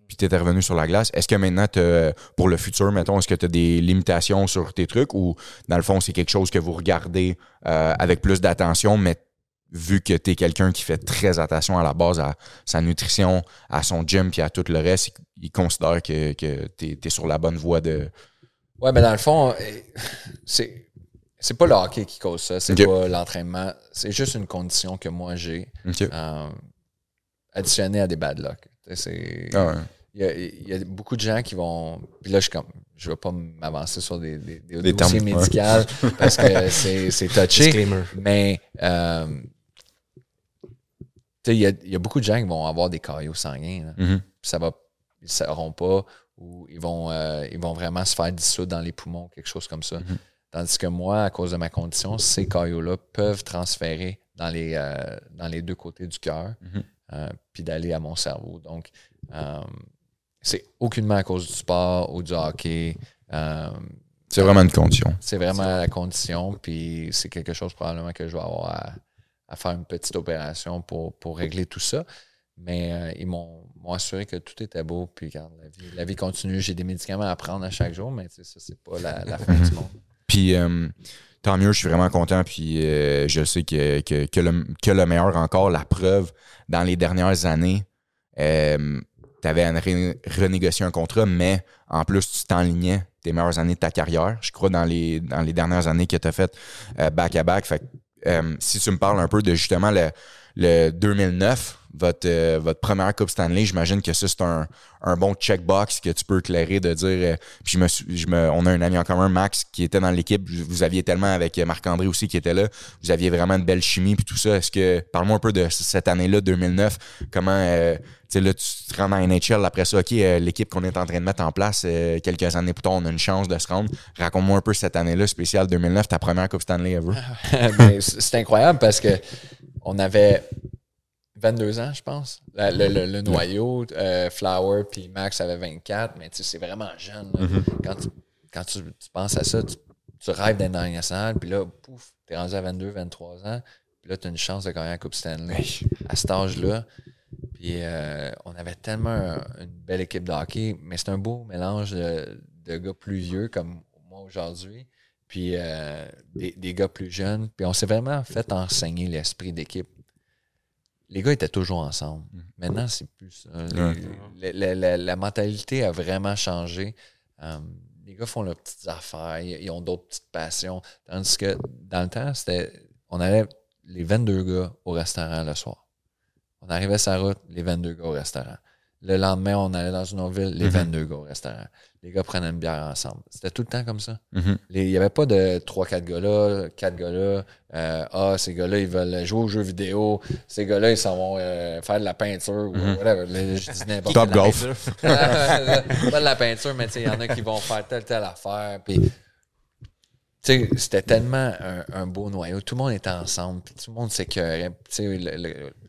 [0.07, 1.11] Puis tu étais revenu sur la glace.
[1.15, 4.73] Est-ce que maintenant, t'as- pour le futur, mettons, est-ce que tu as des limitations sur
[4.75, 5.35] tes trucs ou
[5.69, 7.37] dans le fond, c'est quelque chose que vous regardez
[7.67, 9.17] euh, avec plus d'attention, mais
[9.73, 12.35] vu que tu es quelqu'un qui fait très attention à la base à
[12.65, 15.11] sa nutrition, à son gym puis à tout le reste,
[15.43, 18.09] il considère que, que tu es, sur la bonne voie de.
[18.81, 19.55] Ouais, mais dans le fond, euh,
[20.45, 20.85] c'est.
[21.39, 23.73] C'est pas le hockey qui cause ça, c'est pas l'entraînement.
[23.93, 25.69] C'est juste une condition que moi j'ai,
[26.01, 26.49] euh,
[27.53, 28.59] additionnée à des bad luck.
[28.95, 29.51] C'est.
[29.55, 29.73] Ah ouais.
[30.19, 32.01] Il y, a, il y a beaucoup de gens qui vont.
[32.23, 32.65] Puis là, je comme.
[32.97, 35.35] Je vais pas m'avancer sur des, des, des Des dossiers termes, ouais.
[35.35, 37.65] médicaux parce que c'est c'est touché.
[37.65, 38.03] Disclaimer.
[38.17, 39.43] Mais euh,
[41.47, 43.93] il y a, il y a beaucoup de gens qui vont avoir des caillots sanguins.
[43.99, 44.21] Mhm.
[44.41, 44.73] Puis ça va.
[45.21, 46.05] Ils ne sauront pas
[46.39, 49.67] ou ils vont, euh, ils vont vraiment se faire dissoudre dans les poumons, quelque chose
[49.69, 49.99] comme ça.
[50.01, 50.19] Mhm.
[50.51, 54.95] Tandis que moi, à cause de ma condition, ces caillots-là peuvent transférer dans les, euh,
[55.33, 56.55] dans les deux côtés du cœur,
[57.13, 58.61] euh, puis d'aller à mon cerveau.
[58.61, 58.91] Donc,
[60.47, 62.97] c'est aucunement à cause du sport ou du hockey.
[63.33, 63.69] Euh,
[64.29, 65.13] C'est vraiment une condition.
[65.21, 68.93] c'est vraiment la condition, puis c'est quelque chose probablement que je vais avoir à,
[69.49, 72.05] à faire une petite opération pour, pour régler tout ça.
[72.59, 76.17] Mais euh, ils m'ont assuré que tout était beau, puis regarde, la vie, la vie
[76.17, 76.61] continue.
[76.61, 79.53] J'ai des médicaments à prendre à chaque jour, mais ça, c'est pas la, la fin
[79.55, 79.91] du monde.
[80.29, 80.89] Puis euh,
[81.43, 82.43] tant mieux, je suis vraiment content.
[82.45, 86.33] Puis euh, je sais que, que, que le, que le meilleur encore, la preuve,
[86.69, 87.85] dans les dernières années,
[89.47, 93.91] tu avais renégocié un contrat, mais en plus, tu t'enlignais tes meilleures années de ta
[93.91, 94.37] carrière.
[94.41, 96.53] Je crois dans les, dans les dernières années que tu as fait
[96.99, 97.69] euh, back-à-back.
[97.69, 97.75] Que,
[98.27, 100.11] euh, si tu me parles un peu de justement le,
[100.57, 104.67] le 2009, votre, euh, votre première Coupe Stanley, j'imagine que ça, c'est un,
[105.03, 107.09] un bon checkbox que tu peux éclairer de dire.
[107.09, 110.11] euh, puis je me, je on a un ami en commun, Max, qui était dans
[110.11, 110.47] l'équipe.
[110.51, 112.69] Vous aviez tellement avec Marc-André aussi qui était là.
[113.03, 114.57] Vous aviez vraiment une belle chimie puis tout ça.
[114.57, 116.99] Est-ce que, parle-moi un peu de cette année-là, 2009.
[117.31, 119.99] Comment, euh, tu sais, là, tu te rends dans NHL après ça.
[119.99, 122.83] OK, euh, l'équipe qu'on est en train de mettre en place euh, quelques années plus
[122.83, 123.91] tard, on a une chance de se rendre.
[124.19, 127.15] Raconte-moi un peu cette année-là, spéciale 2009, ta première Coupe Stanley ever.
[127.79, 129.09] Mais c- c'est incroyable parce que
[129.89, 130.43] on avait
[131.37, 132.41] 22 ans, je pense.
[132.55, 136.59] La- Le, le- le noyau, euh, Flower puis Max avait 24, mais tu sais, c'est
[136.59, 137.31] vraiment jeune.
[137.35, 137.47] là.
[137.85, 138.09] Quand, tu,
[138.53, 139.77] quand tu, tu penses à ça, tu,
[140.19, 143.63] tu rêves d'être dans nationale, puis là, pouf, t'es rendu à 22, 23 ans,
[144.01, 145.63] puis là, tu as une chance de gagner la Coupe Stanley
[146.09, 146.87] à cet âge-là.
[147.55, 151.45] Puis euh, on avait tellement un- une belle équipe de hockey, mais c'est un beau
[151.45, 154.87] mélange de, de gars plus vieux comme moi aujourd'hui,
[155.29, 157.49] puis euh, des, des gars plus jeunes.
[157.57, 159.89] Puis on s'est vraiment fait enseigner l'esprit d'équipe.
[161.09, 162.25] Les gars étaient toujours ensemble.
[162.59, 163.51] Maintenant, c'est plus ça.
[164.37, 166.95] Les- la, la- la mentalité a vraiment changé.
[167.43, 167.59] Euh,
[168.05, 170.81] les gars font leurs petites affaires, ils, ils ont d'autres petites passions.
[171.07, 172.73] Tandis que dans le temps, c'était
[173.09, 173.47] on allait
[173.85, 175.87] les 22 gars au restaurant le soir.
[176.61, 178.57] On arrivait sur la route, les 22 gars au restaurant.
[179.03, 180.71] Le lendemain, on allait dans une autre ville, les Mhm.
[180.71, 181.67] 22 gars au restaurant.
[182.03, 183.21] Les gars prenaient une bière ensemble.
[183.31, 184.19] C'était tout le temps comme ça.
[184.33, 184.57] Mhm.
[184.71, 187.45] Les- Il n'y avait pas de 3-4 gars là, 4 gars là.
[187.75, 190.21] euh, ah, ces gars-là, ils veulent jouer aux jeux vidéo.
[190.49, 193.27] Ces gars-là, ils s'en vont euh, faire de la peinture ou whatever.
[193.27, 194.91] Là, je dis n'importe Top golf.
[195.03, 198.81] pas de la peinture, mais il y en a qui vont faire telle, telle affaire.
[198.85, 199.11] Puis,
[200.43, 202.61] c'était tellement un, un beau noyau.
[202.61, 204.71] Tout le monde était ensemble, puis tout le monde s'écœurait.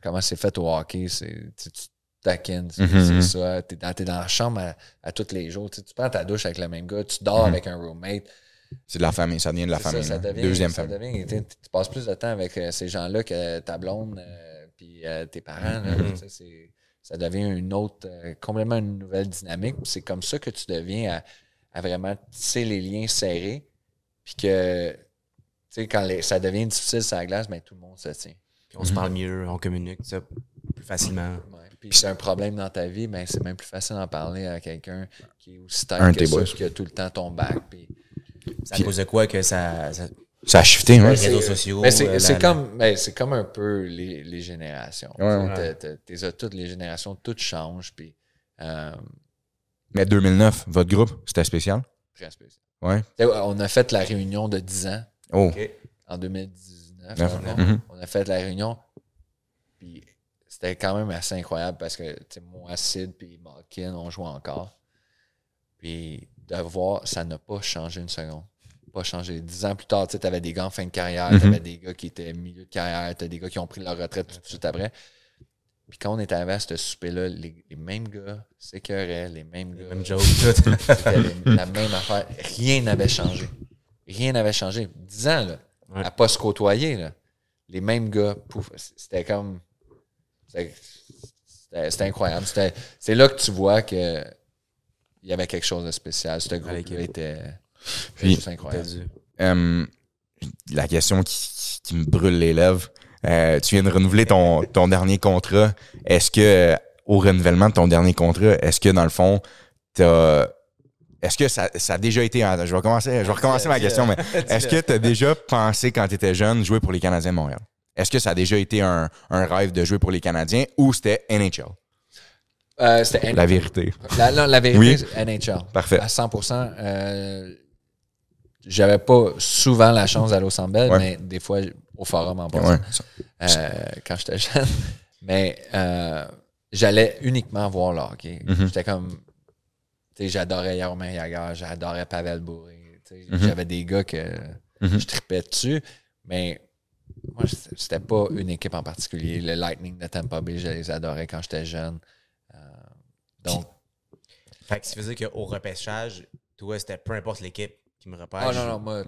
[0.02, 1.70] Comment c'est fait au hockey, c'est tu
[2.32, 3.22] taquines, c'est Mhm.
[3.22, 3.62] c'est ça.
[3.62, 5.70] T'es dans, t'es dans la chambre à, à tous les jours.
[5.70, 8.24] Tu sais, tu prends ta douche avec le même gars, tu dors avec un roommate.
[8.86, 10.04] C'est de la famille, ça devient de la ça, famille.
[10.06, 10.20] ça là.
[10.20, 11.24] devient- Deuxième ça famille.
[11.26, 14.68] devient- tu, tu passes plus de temps avec euh, ces gens-là que ta blonde euh,
[14.76, 15.80] puis euh, tes parents.
[15.82, 15.96] là.
[15.96, 16.16] Mhm.
[16.28, 16.72] C'est-
[17.02, 19.76] ça devient une autre, euh, complètement une nouvelle dynamique.
[19.84, 21.22] C'est comme ça que tu deviens
[21.74, 23.66] à, à vraiment tisser les liens serrés.
[24.26, 24.98] Puis que, tu
[25.70, 28.34] sais, quand les- ça devient difficile sur la glace, ben, tout le monde se tient.
[28.68, 30.20] Puis on se parle mieux, on communique ça
[30.76, 31.38] plus facilement.
[31.54, 31.67] Ouais.
[31.90, 34.46] Puis si c'est un problème dans ta vie, ben, c'est même plus facile d'en parler
[34.48, 35.08] à quelqu'un
[35.40, 37.58] qui est aussi tête que ça, puis qui a tout le temps ton bac.
[37.70, 37.88] Puis
[38.64, 39.92] C'est à cause de quoi que ça.
[39.94, 40.08] ça-
[40.46, 41.10] Ça a shifté, hein?
[41.10, 41.82] Les c'est- réseaux sociaux.
[41.82, 45.12] Mais c'est euh, c'est la- comme, ben, c'est comme un peu les, les générations.
[45.18, 46.32] Ouais, ouais.
[46.38, 47.92] Toutes les générations, toutes changent.
[47.96, 48.16] Puis,
[48.62, 48.92] euh,
[49.94, 51.82] Mais 2009, votre groupe, c'était spécial?
[52.16, 52.62] très spécial.
[52.82, 53.02] Ouais.
[53.20, 55.48] On a fait la réunion de 10 ans Oh.
[55.54, 55.70] Ok.
[56.08, 57.18] en 2019.
[57.18, 57.18] Neuf.
[57.18, 57.62] dans le fond.
[57.62, 57.80] Mhm.
[57.90, 58.78] On a fait la réunion.
[59.80, 60.04] Puis
[60.60, 62.16] c'était quand même assez incroyable parce que
[62.52, 64.76] moi, Sid et Malkin, on joue encore.
[65.78, 68.44] Puis de voir, ça n'a pas changé une seconde.
[68.94, 69.40] Pas changé.
[69.42, 71.40] Dix ans plus tard, tu avais des gars en fin de carrière, Mhm.
[71.40, 73.82] tu avais des gars qui étaient milieu de carrière, tu des gars qui ont pris
[73.82, 74.92] leur retraite tout de suite après.
[75.88, 79.76] Puis quand on est arrivé à ce souper-là, les, les mêmes gars s'écœuraient, les mêmes
[79.76, 79.90] gars.
[79.90, 80.72] Même joke, tout.
[80.80, 82.26] C'était les- la même affaire.
[82.58, 83.48] Rien n'avait changé.
[84.08, 84.88] Rien n'avait changé.
[84.96, 86.04] Dix ans, là, Ouais.
[86.04, 87.12] à pas se côtoyer, là.
[87.70, 89.60] Les mêmes gars, pouf, c'était comme.
[90.48, 92.46] C'était- incroyable.
[92.46, 94.24] C'était- C'est là que tu vois que
[95.24, 96.40] il y avait quelque chose de spécial.
[96.42, 97.00] Ce groupe-là l'équipe.
[97.00, 97.38] était,
[98.16, 98.88] Puis- juste incroyable.
[99.42, 99.86] Euh,
[100.72, 102.90] la question qui, qui me brûle les lèvres.
[103.26, 105.74] Euh, tu viens de renouveler ton, ton dernier contrat.
[106.06, 106.76] Est-ce que, euh,
[107.06, 109.42] au renouvellement de ton dernier contrat, est-ce que dans le fond,
[109.94, 110.48] t'as.
[111.22, 112.42] Est-ce que ça, ça a déjà été.
[112.42, 114.16] Je vais, commencer, je vais recommencer ma question, mais
[114.50, 117.36] est-ce que tu as déjà pensé quand tu étais jeune jouer pour les Canadiens de
[117.36, 117.60] Montréal?
[117.98, 120.94] Est-ce que ça a déjà été un, un rêve de jouer pour les Canadiens ou
[120.94, 121.66] c'était NHL?
[122.80, 123.92] Euh, c'était La vérité.
[124.18, 125.26] La, non, la vérité, Oui.
[125.26, 125.58] NHL.
[125.74, 126.00] Parfait.
[126.00, 127.56] À 100% euh,
[128.66, 131.00] J'avais pas souvent la chance d'aller au Ouais.
[131.00, 131.60] mais des fois
[131.98, 132.80] au forum en passant, Ouais.
[133.42, 133.70] euh,
[134.06, 134.68] quand j'étais jeune.
[135.24, 136.26] Mais euh,
[136.72, 138.40] j'allais uniquement voir le hockey.
[138.46, 138.68] Mhm.
[138.68, 139.18] J'étais comme.
[140.20, 143.02] J'adorais Yaromir Yager, j'adorais Pavel Bourré.
[143.12, 143.40] Mhm.
[143.40, 144.24] J'avais des gars que
[144.82, 145.00] Mhm.
[145.00, 145.82] je tripais dessus,
[146.26, 146.62] mais
[147.34, 147.44] moi,
[147.76, 149.40] c'était- pas une équipe en particulier.
[149.42, 152.00] Le Lightning de Tampa Bay, je les adorais quand j'étais jeune.
[152.56, 152.58] Euh,
[153.44, 153.66] donc,
[154.66, 158.44] Fait que ça veut dire qu'au repêchage, toi, c'était peu importe l'équipe qui me repêche.
[158.50, 159.04] Oh non, non, moi,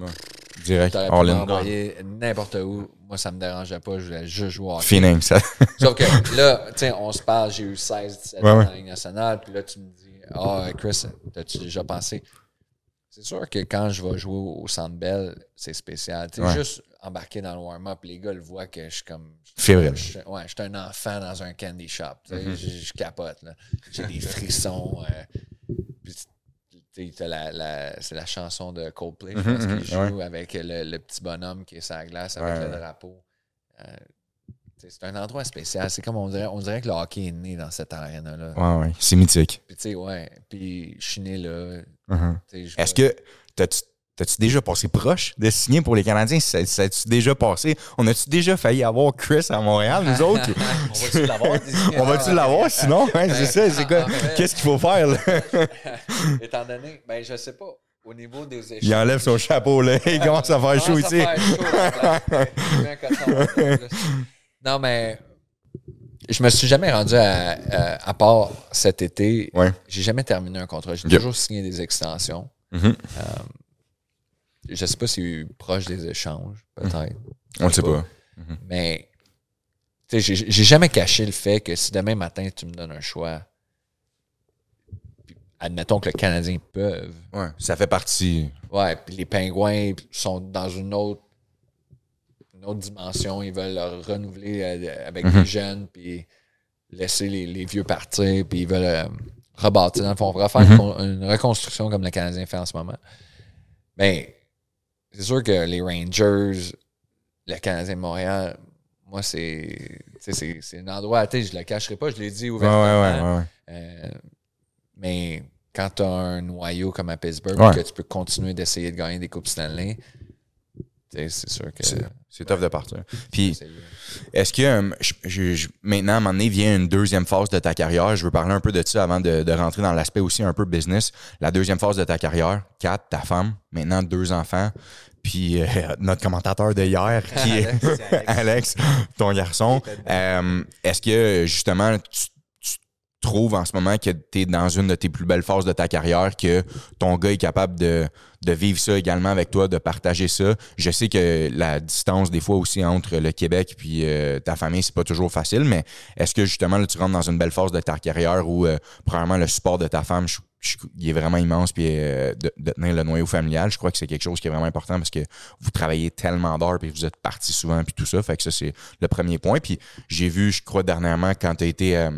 [0.65, 0.95] Direct.
[0.95, 1.35] All in.
[1.45, 2.89] m'envoyer n'importe où.
[3.07, 3.97] Moi, ça me dérangeait pas.
[3.99, 4.79] Je voulais juste jouer au.
[4.79, 5.39] Feeling, ça.
[5.79, 6.03] Sauf que
[6.35, 8.65] là, tu sais, on se parle, j'ai eu 16, 17 Ouais, ans ouais.
[8.65, 12.23] dans la Ligue nationale, puis là, tu me dis, ah, Chris, t'as-tu déjà pensé?
[13.09, 16.29] C'est sûr que quand je vais jouer au Centre Bell, c'est spécial.
[16.37, 16.53] Ouais.
[16.53, 19.35] juste embarquer dans le warm-up, les gars le voient que je suis comme.
[19.57, 19.95] Fébrile.
[19.95, 22.05] Je, ouais, je suis un enfant dans un candy shop.
[22.29, 22.55] Mm-hmm.
[22.55, 23.43] je, je capote.
[23.91, 25.03] J'ai des frissons.
[25.09, 25.23] euh,
[27.19, 30.83] la, la- c'est la chanson de Coldplay, je Mhm, pense, mhm, qui joue avec le,
[30.83, 33.23] le petit bonhomme qui est sur la glace avec Ouais, le drapeau.
[33.79, 33.95] Euh,
[34.87, 35.89] c'est un endroit spécial.
[35.89, 38.53] C'est comme on dirait, on dirait que le hockey est né dans cette arène-là.
[38.55, 38.93] Ouais, ouais.
[38.99, 39.61] C'est mythique.
[39.67, 40.29] Puis tu sais, ouais.
[40.49, 41.81] Puis je suis né là.
[42.53, 43.15] Je Est-ce que
[43.55, 46.39] t'as-tu déjà passé proche de signer pour les Canadiens?
[46.39, 47.77] Ça, ça a-tu déjà passé?
[47.97, 50.49] On a-tu déjà failli avoir Chris à Montréal, nous autres?
[50.89, 51.59] On va-tu l'avoir?
[51.97, 53.05] On va-tu l'avoir sinon?
[53.13, 54.05] Ouais, c'est ça, c'est quoi?
[54.07, 55.17] Fait- Qu'est-ce qu'il faut faire, là?
[56.41, 57.65] Étant donné, ben je sais pas.
[58.05, 58.79] Au niveau des échanges.
[58.81, 59.99] Il enlève son chapeau, là.
[60.05, 61.21] Il commence à faire chaud ici.
[64.65, 65.19] Non, mais
[66.29, 69.49] je me suis jamais rendu à, à, à part cet été.
[69.53, 69.71] Ouais.
[69.87, 70.95] J'ai jamais terminé un contrat.
[70.95, 71.19] J'ai Yep.
[71.19, 72.49] toujours signé des extensions.
[72.71, 72.95] Mhm.
[74.67, 77.15] Je sais pas si c'est proche des échanges, peut-être.
[77.59, 78.05] On le sait pas.
[78.67, 79.09] Mais
[80.07, 82.91] tu sais, j'ai j'ai jamais caché le fait que si demain matin tu me donnes
[82.91, 83.41] un choix,
[85.59, 87.15] admettons que le Canadien peuvent.
[87.33, 88.49] Ouais, ça fait partie.
[88.71, 91.21] Ouais, puis les pingouins sont dans une autre,
[92.59, 93.41] une autre dimension.
[93.41, 95.31] Ils veulent leur renouveler euh, avec Mhm.
[95.31, 96.27] des jeunes, puis
[96.91, 99.05] laisser les, les vieux partir, puis ils veulent euh,
[99.55, 100.03] rebâtir.
[100.03, 100.71] Dans le fond, Mhm.
[100.71, 102.97] une con- une, reconstruction comme le Canadien fait en ce moment.
[103.97, 104.35] Mais
[105.11, 106.71] c'est sûr que les Rangers,
[107.47, 108.57] le Canadien de Montréal,
[109.05, 109.99] moi, c'est
[110.75, 113.35] un endroit, tu je le cacherai pas, je l'ai dit ouais, ouvertement.
[113.37, 113.43] ouais, ouais.
[113.69, 114.09] Euh,
[114.97, 115.43] mais
[115.73, 119.17] quand tu as un noyau comme à Pittsburgh, que tu peux continuer d'essayer de gagner
[119.19, 119.97] des Coupes Stanley,
[121.11, 121.83] c'est sûr que.
[121.83, 122.99] C'est- tough de partir.
[123.31, 123.57] Puis,
[124.33, 127.59] Est-ce que je- je- je- maintenant, à un moment donné, vient une deuxième phase de
[127.59, 128.15] ta carrière?
[128.15, 130.53] Je veux parler un peu de ça avant de, de rentrer dans l'aspect aussi un
[130.53, 131.11] peu business.
[131.41, 134.71] La deuxième phase de ta carrière, Kat, ta femme, maintenant deux enfants,
[135.21, 135.65] puis euh,
[135.99, 137.69] notre commentateur de hier, qui est
[138.27, 138.75] Alex,
[139.17, 139.81] ton garçon.
[140.09, 142.27] Euh, Est-ce que justement, tu
[143.21, 145.87] trouves en ce moment que tu dans une de tes plus belles phases de ta
[145.87, 146.63] carrière, que
[146.99, 148.07] ton gars est capable de,
[148.45, 150.55] de vivre ça également avec toi, de partager ça?
[150.77, 154.83] Je sais que la distance, des fois aussi, entre le Québec puis euh, ta famille,
[154.83, 155.83] c'est pas toujours facile, mais
[156.17, 158.77] est-ce que justement, là, tu rentres dans une belle phase de ta carrière où, euh,
[159.37, 160.27] le support de ta femme,
[160.97, 163.97] il est vraiment immense, puis euh, de, de tenir le noyau familial, je crois que
[163.97, 165.19] c'est quelque chose qui est vraiment important parce que
[165.61, 168.21] vous travaillez tellement d'heures, puis vous êtes partis souvent, puis tout ça.
[168.21, 169.59] Fait que ça, c'est le premier point.
[169.59, 169.79] Puis
[170.09, 172.11] j'ai vu, je crois, dernièrement, quand tu as été euh,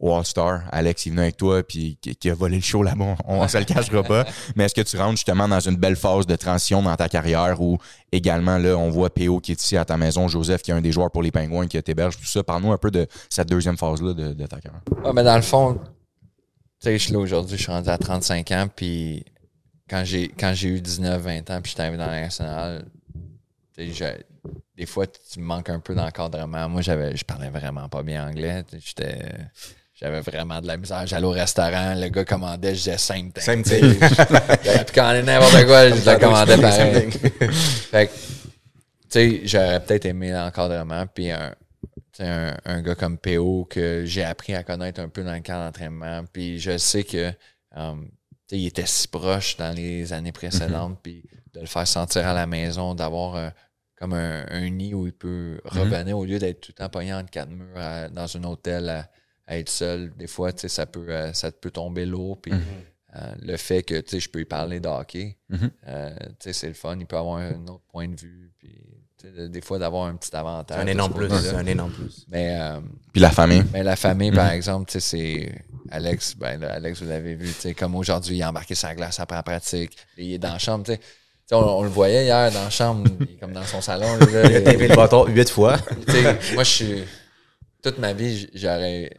[0.00, 3.38] au All-Star, Alex, il venait avec toi, puis qui, a volé le show là-bas, on,
[3.40, 4.24] on se le cachera pas.
[4.56, 7.60] Mais est-ce que tu rentres justement dans une belle phase de transition dans ta carrière
[7.60, 7.78] où
[8.10, 10.80] également, là, on voit PO qui est ici à ta maison, Joseph qui est un
[10.80, 12.42] des joueurs pour les Pingouins qui t'héberge, tout ça.
[12.42, 14.82] Parle-nous un peu de cette deuxième phase-là de, de ta carrière.
[15.04, 15.78] Ouais, mais dans le fond,
[16.84, 19.24] tu sais, je suis là aujourd'hui, je suis rendu à 35 ans, puis
[19.88, 22.10] quand j'ai quand j'ai eu 19, 20 ans, puis j'étais arrivé dans
[23.78, 24.04] je-
[24.76, 26.68] des fois, tu me manques un peu d'encadrement.
[26.68, 28.64] Moi, j'avais, je parlais vraiment pas bien anglais.
[28.72, 29.18] J'étais.
[29.94, 31.06] J'avais vraiment de la misère.
[31.06, 33.42] J'allais au restaurant, le gars commandait, je disais same thing.
[33.44, 33.80] Same sais.
[33.80, 37.10] Puis quand on est n'importe quoi, je le commandais pareil.
[37.52, 38.18] Fait que, tu
[39.08, 41.54] sais, j'aurais peut-être aimé l'encadrement, puis un,
[42.20, 45.64] un, un gars comme PO que j'ai appris à connaître un peu dans le cadre
[45.66, 47.32] d'entraînement, puis je sais que
[47.74, 48.08] um,
[48.48, 52.34] sais, il était si proche dans les années précédentes, puis de le faire sentir à
[52.34, 53.48] la maison, d'avoir euh,
[53.96, 57.14] comme un, un nid où il peut revenir au lieu d'être tout le temps pogné
[57.14, 59.08] entre quatre murs à- dans un hôtel à,
[59.48, 62.40] être seul, des fois, tu sais, ça peut, euh, ça peut tomber lourd.
[62.40, 62.60] Puis Mhm.
[63.16, 65.70] euh, le fait que, je peux lui parler de hockey, Mhm.
[65.86, 66.96] euh, c'est le fun.
[66.98, 68.52] Il peut avoir un autre point de vue.
[68.58, 68.74] Puis,
[69.48, 70.78] des fois, d'avoir un petit avantage.
[70.80, 71.30] Un énorme plus.
[71.54, 72.24] un énorme plus.
[72.28, 72.80] Mais, euh,
[73.12, 73.62] Puis la famille.
[73.72, 74.52] mais la famille, par Mhm.
[74.56, 75.64] exemple, tu sais, c'est.
[75.90, 78.94] Alex, ben là, Alex, vous l'avez vu, tu sais, comme aujourd'hui, il a embarqué sa
[78.94, 79.96] glace après la pratique.
[80.16, 81.00] Il est dans la chambre, tu sais.
[81.52, 83.06] On, on le voyait hier dans la chambre,
[83.40, 84.16] comme dans son salon.
[84.16, 85.76] là, Il a tapé le bâton huit fois.
[86.54, 87.04] moi, je suis.
[87.82, 89.10] Toute ma vie, j'aurais.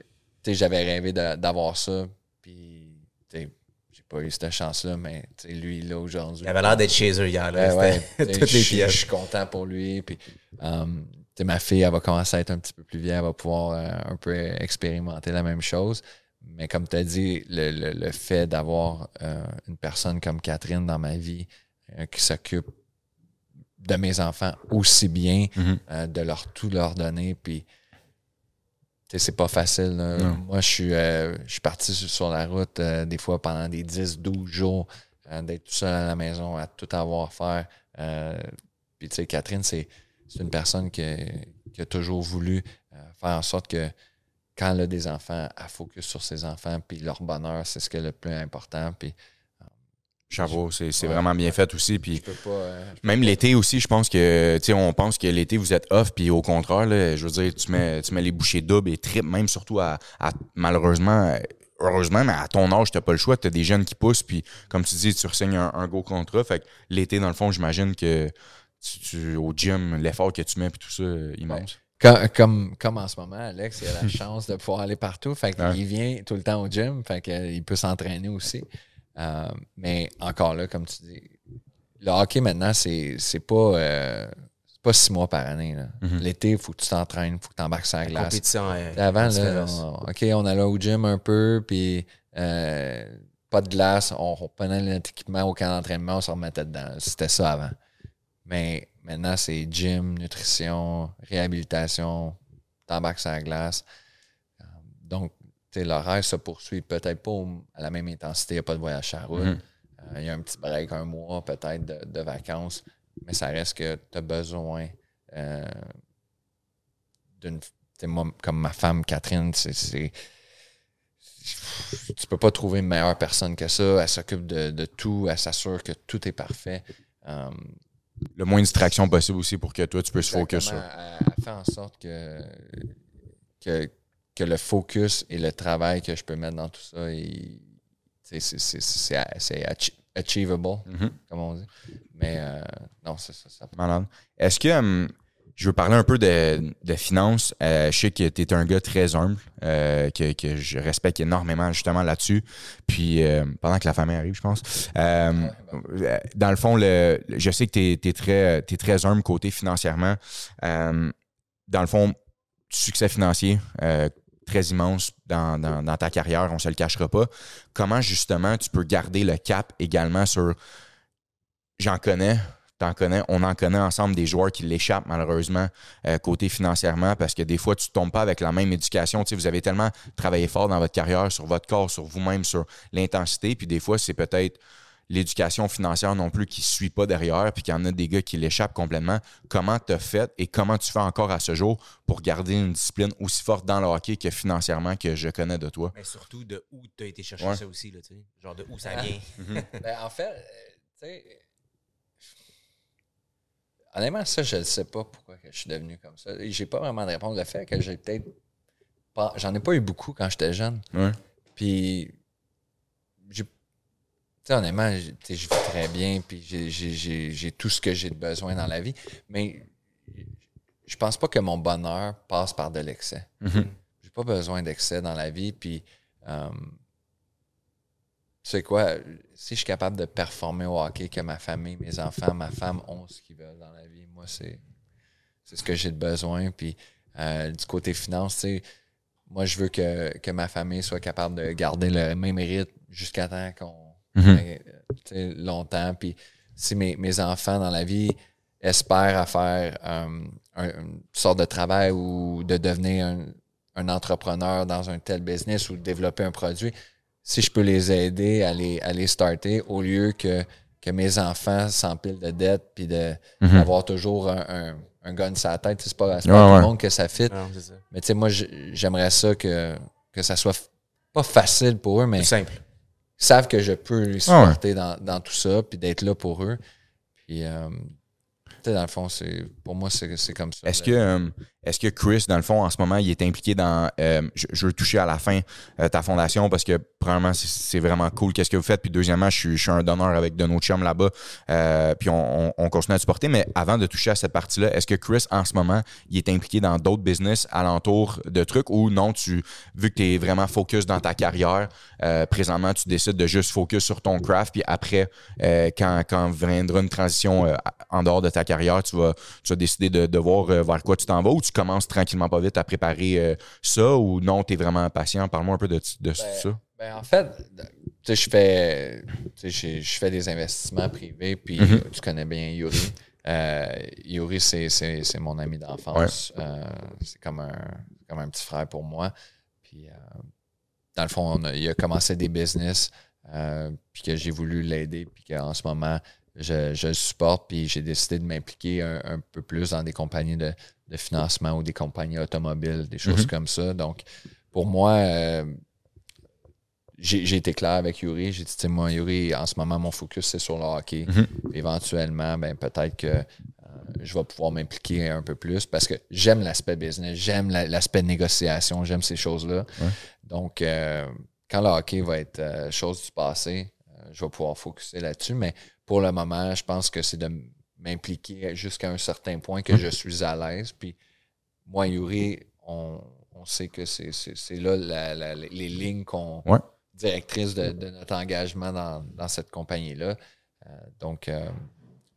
[0.43, 2.08] Tu sais, j'avais rêvé d'avoir ça.
[2.41, 2.97] Puis,
[3.30, 3.49] tu sais,
[3.91, 6.43] j'ai pas eu cette chance-là, mais, lui, là, aujourd'hui.
[6.45, 7.51] Il avait l'air d'être chez eux hier.
[7.51, 7.76] Là.
[7.76, 8.26] Ouais, ouais.
[8.26, 8.91] Les je suis- pièces.
[8.91, 10.01] Je suis content pour lui.
[10.01, 10.18] Puis,
[10.60, 11.06] um,
[11.43, 13.16] ma fille, elle va commencer à être un petit peu plus vieille.
[13.18, 16.01] Elle va pouvoir euh, un peu expérimenter la même chose.
[16.47, 20.86] Mais comme tu as dit, le, le- le fait d'avoir euh, une personne comme Catherine
[20.86, 21.47] dans ma vie
[21.97, 22.68] euh, qui s'occupe
[23.80, 25.78] de mes enfants aussi bien, Mhm.
[25.91, 27.66] euh, de leur tout leur donner, puis
[29.10, 29.91] c'est pas facile.
[30.47, 33.68] Moi, je suis, euh, je suis parti sur, sur la route euh, des fois pendant
[33.70, 34.88] des 10, 12 jours,
[35.32, 37.68] euh, d'être tout seul à la maison, à tout avoir à faire.
[38.99, 39.88] Puis, tu sais, Catherine, c'est
[40.39, 41.18] une personne qui, a-
[41.74, 42.64] qui a toujours voulu
[43.20, 43.89] faire en sorte que
[44.58, 47.89] quand elle a des enfants, elle focus sur ses enfants, puis leur bonheur, c'est ce
[47.89, 48.93] qui est le plus important.
[48.97, 49.14] Puis,
[50.30, 51.07] Chapeau, c'est Ouais.
[51.13, 51.99] vraiment bien fait aussi.
[51.99, 52.49] Puis pas.
[52.49, 55.86] euh, Même l'été aussi, je pense que, tu sais, on pense que l'été, vous êtes
[55.91, 58.89] off, puis au contraire, là, je veux dire, tu mets, tu mets les bouchées doubles
[58.89, 61.38] et tripes, même surtout à, à- malheureusement, euh,
[61.80, 64.43] heureusement, mais à ton âge, t'as pas le choix, t'as des jeunes qui poussent, puis
[64.67, 67.51] comme tu dis, tu resignes un, un gros contrat, fait que l'été, dans le fond,
[67.51, 68.28] j'imagine que
[68.82, 71.78] tu, tu- au gym, l'effort que tu mets, puis tout ça, euh, immense.
[71.99, 75.34] Comme, comme, comme en ce moment, Alex, il a la chance de pouvoir aller partout.
[75.34, 75.84] Fait qu'il Ouais.
[75.84, 77.01] vient tout le temps au gym.
[77.07, 78.61] Fait qu'il peut s'entraîner aussi.
[79.18, 79.47] Euh,
[79.78, 81.22] mais encore là, comme tu dis,
[82.01, 84.28] le hockey maintenant, c'est c'est pas, euh,
[84.68, 85.74] c'est pas six mois par année.
[85.76, 85.88] là.
[86.01, 86.18] Mhm.
[86.20, 88.24] L'été, il faut que tu t'entraînes, il faut que tu embarques sur la La glace.
[88.26, 88.70] compétition.
[88.97, 92.05] Avant, là, on- OK, on allait au gym un peu, puis
[92.38, 93.18] euh,
[93.49, 96.95] pas de glace, on, on prenait notre équipement au camp d'entraînement, on se remettait dedans.
[96.99, 97.70] C'était ça avant.
[98.45, 102.36] Mais maintenant, c'est gym, nutrition, réhabilitation,
[102.86, 103.84] t'embarques sur la glace.
[105.01, 105.32] Donc,
[105.84, 109.13] l'horaire se poursuit peut-être pas à la même intensité, il n'y a pas de voyage
[109.13, 109.41] à route.
[109.41, 109.59] Mhm.
[110.15, 112.84] Euh, Il y a un petit break, un mois peut-être de, de vacances,
[113.26, 114.88] mais ça reste que tu as besoin
[115.36, 115.65] euh,
[117.41, 117.59] d'une.
[118.03, 120.11] Moi, comme ma femme Catherine, c'est.
[122.15, 124.01] Tu peux pas trouver une meilleure personne que ça.
[124.01, 126.84] Elle s'occupe de, de tout, elle s'assure que tout est parfait.
[127.28, 127.49] Euh,
[128.36, 130.76] Le moins de distraction possible aussi pour que toi, tu puisses focus sur.
[130.76, 132.41] Elle fait en sorte que,
[133.61, 133.89] que,
[134.36, 137.08] que le focus et le travail que je peux mettre dans tout ça,
[138.24, 141.12] c'est- c'est- c'est c'est- c'est ach- achievable, Mhm.
[141.30, 141.66] comme on dit.
[142.14, 142.62] Mais euh,
[143.06, 143.50] non, c'est ça.
[143.50, 144.06] ça Malade.
[144.38, 145.10] Est-ce que hum,
[145.56, 147.54] je veux parler un peu de, de finances?
[147.64, 151.20] Euh, je sais que tu es un gars très humble, euh, que, que je respecte
[151.22, 152.44] énormément justement là-dessus.
[152.88, 154.62] Puis euh, pendant que la famille arrive, je pense.
[154.96, 160.16] Dans le fond, le, je sais que tu es, très, t'es très humble côté financièrement.
[160.62, 162.14] Dans le fond,
[162.70, 163.60] succès financier.
[164.46, 167.26] Très immense dans, dans- ta carrière, on se le cachera pas.
[167.74, 170.54] Comment justement tu peux garder le cap également sur
[171.80, 172.38] j'en connais,
[173.30, 175.68] on en connaît ensemble des joueurs qui l'échappent malheureusement
[176.08, 179.24] euh, côté financièrement parce que des fois tu tombes pas avec la même éducation.
[179.24, 182.43] Tu sais, vous avez tellement travaillé fort dans votre carrière, sur votre corps, sur vous-même,
[182.43, 184.60] sur l'intensité, puis des fois c'est peut-être
[185.10, 188.08] l'éducation financière non plus qui ne suit pas derrière, puis qu'il y en a des
[188.08, 189.20] gars qui l'échappent complètement.
[189.49, 192.74] Comment tu as fait et comment tu fais encore à ce jour pour garder une
[192.74, 195.91] discipline aussi forte dans le hockey que financièrement que je connais de toi?
[195.95, 197.56] Mais surtout de où tu as été chercher Ouais.
[197.56, 198.22] ça aussi, là, tu sais.
[198.41, 199.01] Genre de où ça Ah.
[199.03, 199.20] vient.
[199.84, 200.41] Ben, en fait, euh,
[200.99, 201.39] tu sais,
[203.93, 206.32] honnêtement, ça, je ne sais pas pourquoi que je suis devenu comme ça.
[206.49, 207.38] J'ai pas vraiment de réponse.
[207.38, 208.26] Le fait que j'ai peut-être
[209.14, 209.34] pas.
[209.38, 210.82] J'en ai pas eu beaucoup quand j'étais jeune.
[210.93, 211.12] Ouais.
[211.56, 212.12] Puis,
[213.30, 213.43] j'ai-
[214.46, 218.54] tu sais, honnêtement, je vis très bien, puis j'ai- tout ce que j'ai de besoin
[218.56, 218.93] dans la vie.
[219.28, 219.66] Mais
[220.86, 223.28] je pense pas que mon bonheur passe par de l'excès.
[223.41, 223.66] Mhm.
[224.04, 225.84] J'ai pas besoin d'excès dans la vie, puis
[226.28, 226.50] euh,
[228.43, 228.93] tu sais quoi,
[229.34, 232.82] si je suis capable de performer au hockey, que ma famille, mes enfants, ma femme
[232.88, 234.60] ont ce qu'ils veulent dans la vie, moi, c'est
[235.43, 236.52] c'est ce que j'ai de besoin.
[236.52, 236.76] Puis
[237.18, 238.64] euh, du côté finance, tu sais,
[239.28, 243.28] moi, je veux que, que ma famille soit capable de garder le même rythme jusqu'à
[243.28, 243.85] temps qu'on.
[245.05, 245.93] Sais, longtemps.
[245.95, 246.16] Puis
[246.55, 248.11] si mes, mes enfants dans la vie
[248.61, 250.07] espèrent à faire euh,
[250.55, 253.26] un- une sorte de travail ou de devenir un,
[253.76, 256.72] un entrepreneur dans un tel business ou de développer un produit,
[257.22, 260.43] si je peux les aider à les, à les starter au lieu que,
[260.82, 263.51] que mes enfants s'empilent de dettes puis de, Mhm.
[263.51, 266.61] d'avoir toujours un, un, un gun sur la tête, c'est pas, c'est pas Ouais, tout
[266.61, 267.24] le monde que ça fit.
[267.32, 267.74] Non, c'est ça.
[267.91, 269.76] Mais tu sais, moi, j'aimerais ça que,
[270.11, 270.70] que ça soit f-
[271.13, 272.53] pas facile pour eux, mais C'est simple.
[273.18, 274.45] Savent que je peux les Ah ouais.
[274.47, 276.57] supporter dans, dans tout ça, puis d'être là pour eux.
[277.16, 280.68] Puis, euh, tu sais, dans le fond, c'est, pour moi, c'est, c'est comme ça.
[280.68, 281.30] Est-ce que, euh,
[281.66, 283.89] est-ce que Chris, dans le fond, en ce moment, il est impliqué dans.
[283.99, 285.39] euh, je, veux toucher à la fin
[285.80, 288.82] euh, ta fondation parce que, premièrement, c'est, vraiment cool qu'est-ce que vous faites.
[288.82, 291.09] Puis, deuxièmement, je suis, un donneur avec de nos chums là-bas.
[291.49, 293.28] euh, puis, on, on- on continue à te supporter.
[293.28, 296.30] Mais avant de toucher à cette partie-là, est-ce que Chris, en ce moment, il est
[296.30, 299.43] impliqué dans d'autres business alentour de trucs ou non, tu,
[299.76, 301.68] vu que tu es vraiment focus dans ta carrière,
[302.30, 304.53] présentement, tu décides de juste focus sur ton craft.
[304.53, 305.09] Puis après,
[305.78, 307.45] quand, quand viendra une transition
[307.89, 309.13] en dehors de ta carrière, tu vas,
[309.43, 312.39] tu décider de, de voir vers quoi tu t'en vas ou tu commences tranquillement pas
[312.39, 315.28] vite à préparer euh, ça ou non, tu es vraiment patient?
[315.28, 316.60] Parle-moi un peu de, de ça.
[316.78, 317.28] Ben, en fait,
[318.08, 319.03] je fais,
[319.41, 321.82] je fais des investissements privés, puis Mhm.
[321.91, 322.91] tu connais bien Yuri.
[323.28, 323.68] Euh,
[324.03, 324.70] Yuri, c'est,
[325.20, 326.32] mon ami d'enfance.
[326.38, 326.64] Euh,
[327.01, 327.51] c'est comme un,
[328.08, 329.14] comme un petit frère pour moi.
[329.64, 329.93] Puis, euh,
[330.95, 332.91] dans le fond, on a- il a commencé des business,
[333.34, 335.99] euh, puis que j'ai voulu l'aider, puis qu'en ce moment,
[336.36, 339.93] je, je le supporte, puis j'ai décidé de m'impliquer un, un peu plus dans des
[339.93, 340.53] compagnies de,
[340.88, 343.28] de financement ou des compagnies automobiles, des choses Mhm.
[343.28, 343.74] comme ça.
[343.74, 344.02] Donc,
[344.52, 345.46] pour moi, euh,
[346.98, 348.32] j'ai été clair avec Yuri.
[348.32, 351.06] J'ai dit, moi, Yuri, en ce moment, mon focus, c'est sur le hockey.
[351.08, 351.28] Mhm.
[351.54, 353.24] Éventuellement, ben, peut-être que euh,
[354.02, 358.02] je vais pouvoir m'impliquer un peu plus parce que j'aime l'aspect business, j'aime la- l'aspect
[358.02, 359.66] négociation, j'aime ces choses-là.
[359.82, 359.90] Ouais.
[360.24, 361.06] Donc, euh,
[361.50, 363.72] quand le hockey va être chose du passé,
[364.14, 365.34] je vais pouvoir focuser là-dessus.
[365.34, 365.54] Mais
[365.86, 367.30] pour le moment, je pense que c'est de
[367.78, 369.80] m'impliquer jusqu'à un certain point que Mhm.
[369.80, 370.71] je suis à l'aise.
[370.71, 370.95] Puis
[371.67, 373.01] moi, Yuri, on,
[373.34, 374.11] on sait que c'est
[374.51, 376.59] là la- la- les lignes qu'on Ouais.
[376.93, 380.15] directrice de, de notre engagement dans, dans cette compagnie-là.
[380.67, 380.69] Euh,
[380.99, 381.49] donc, euh,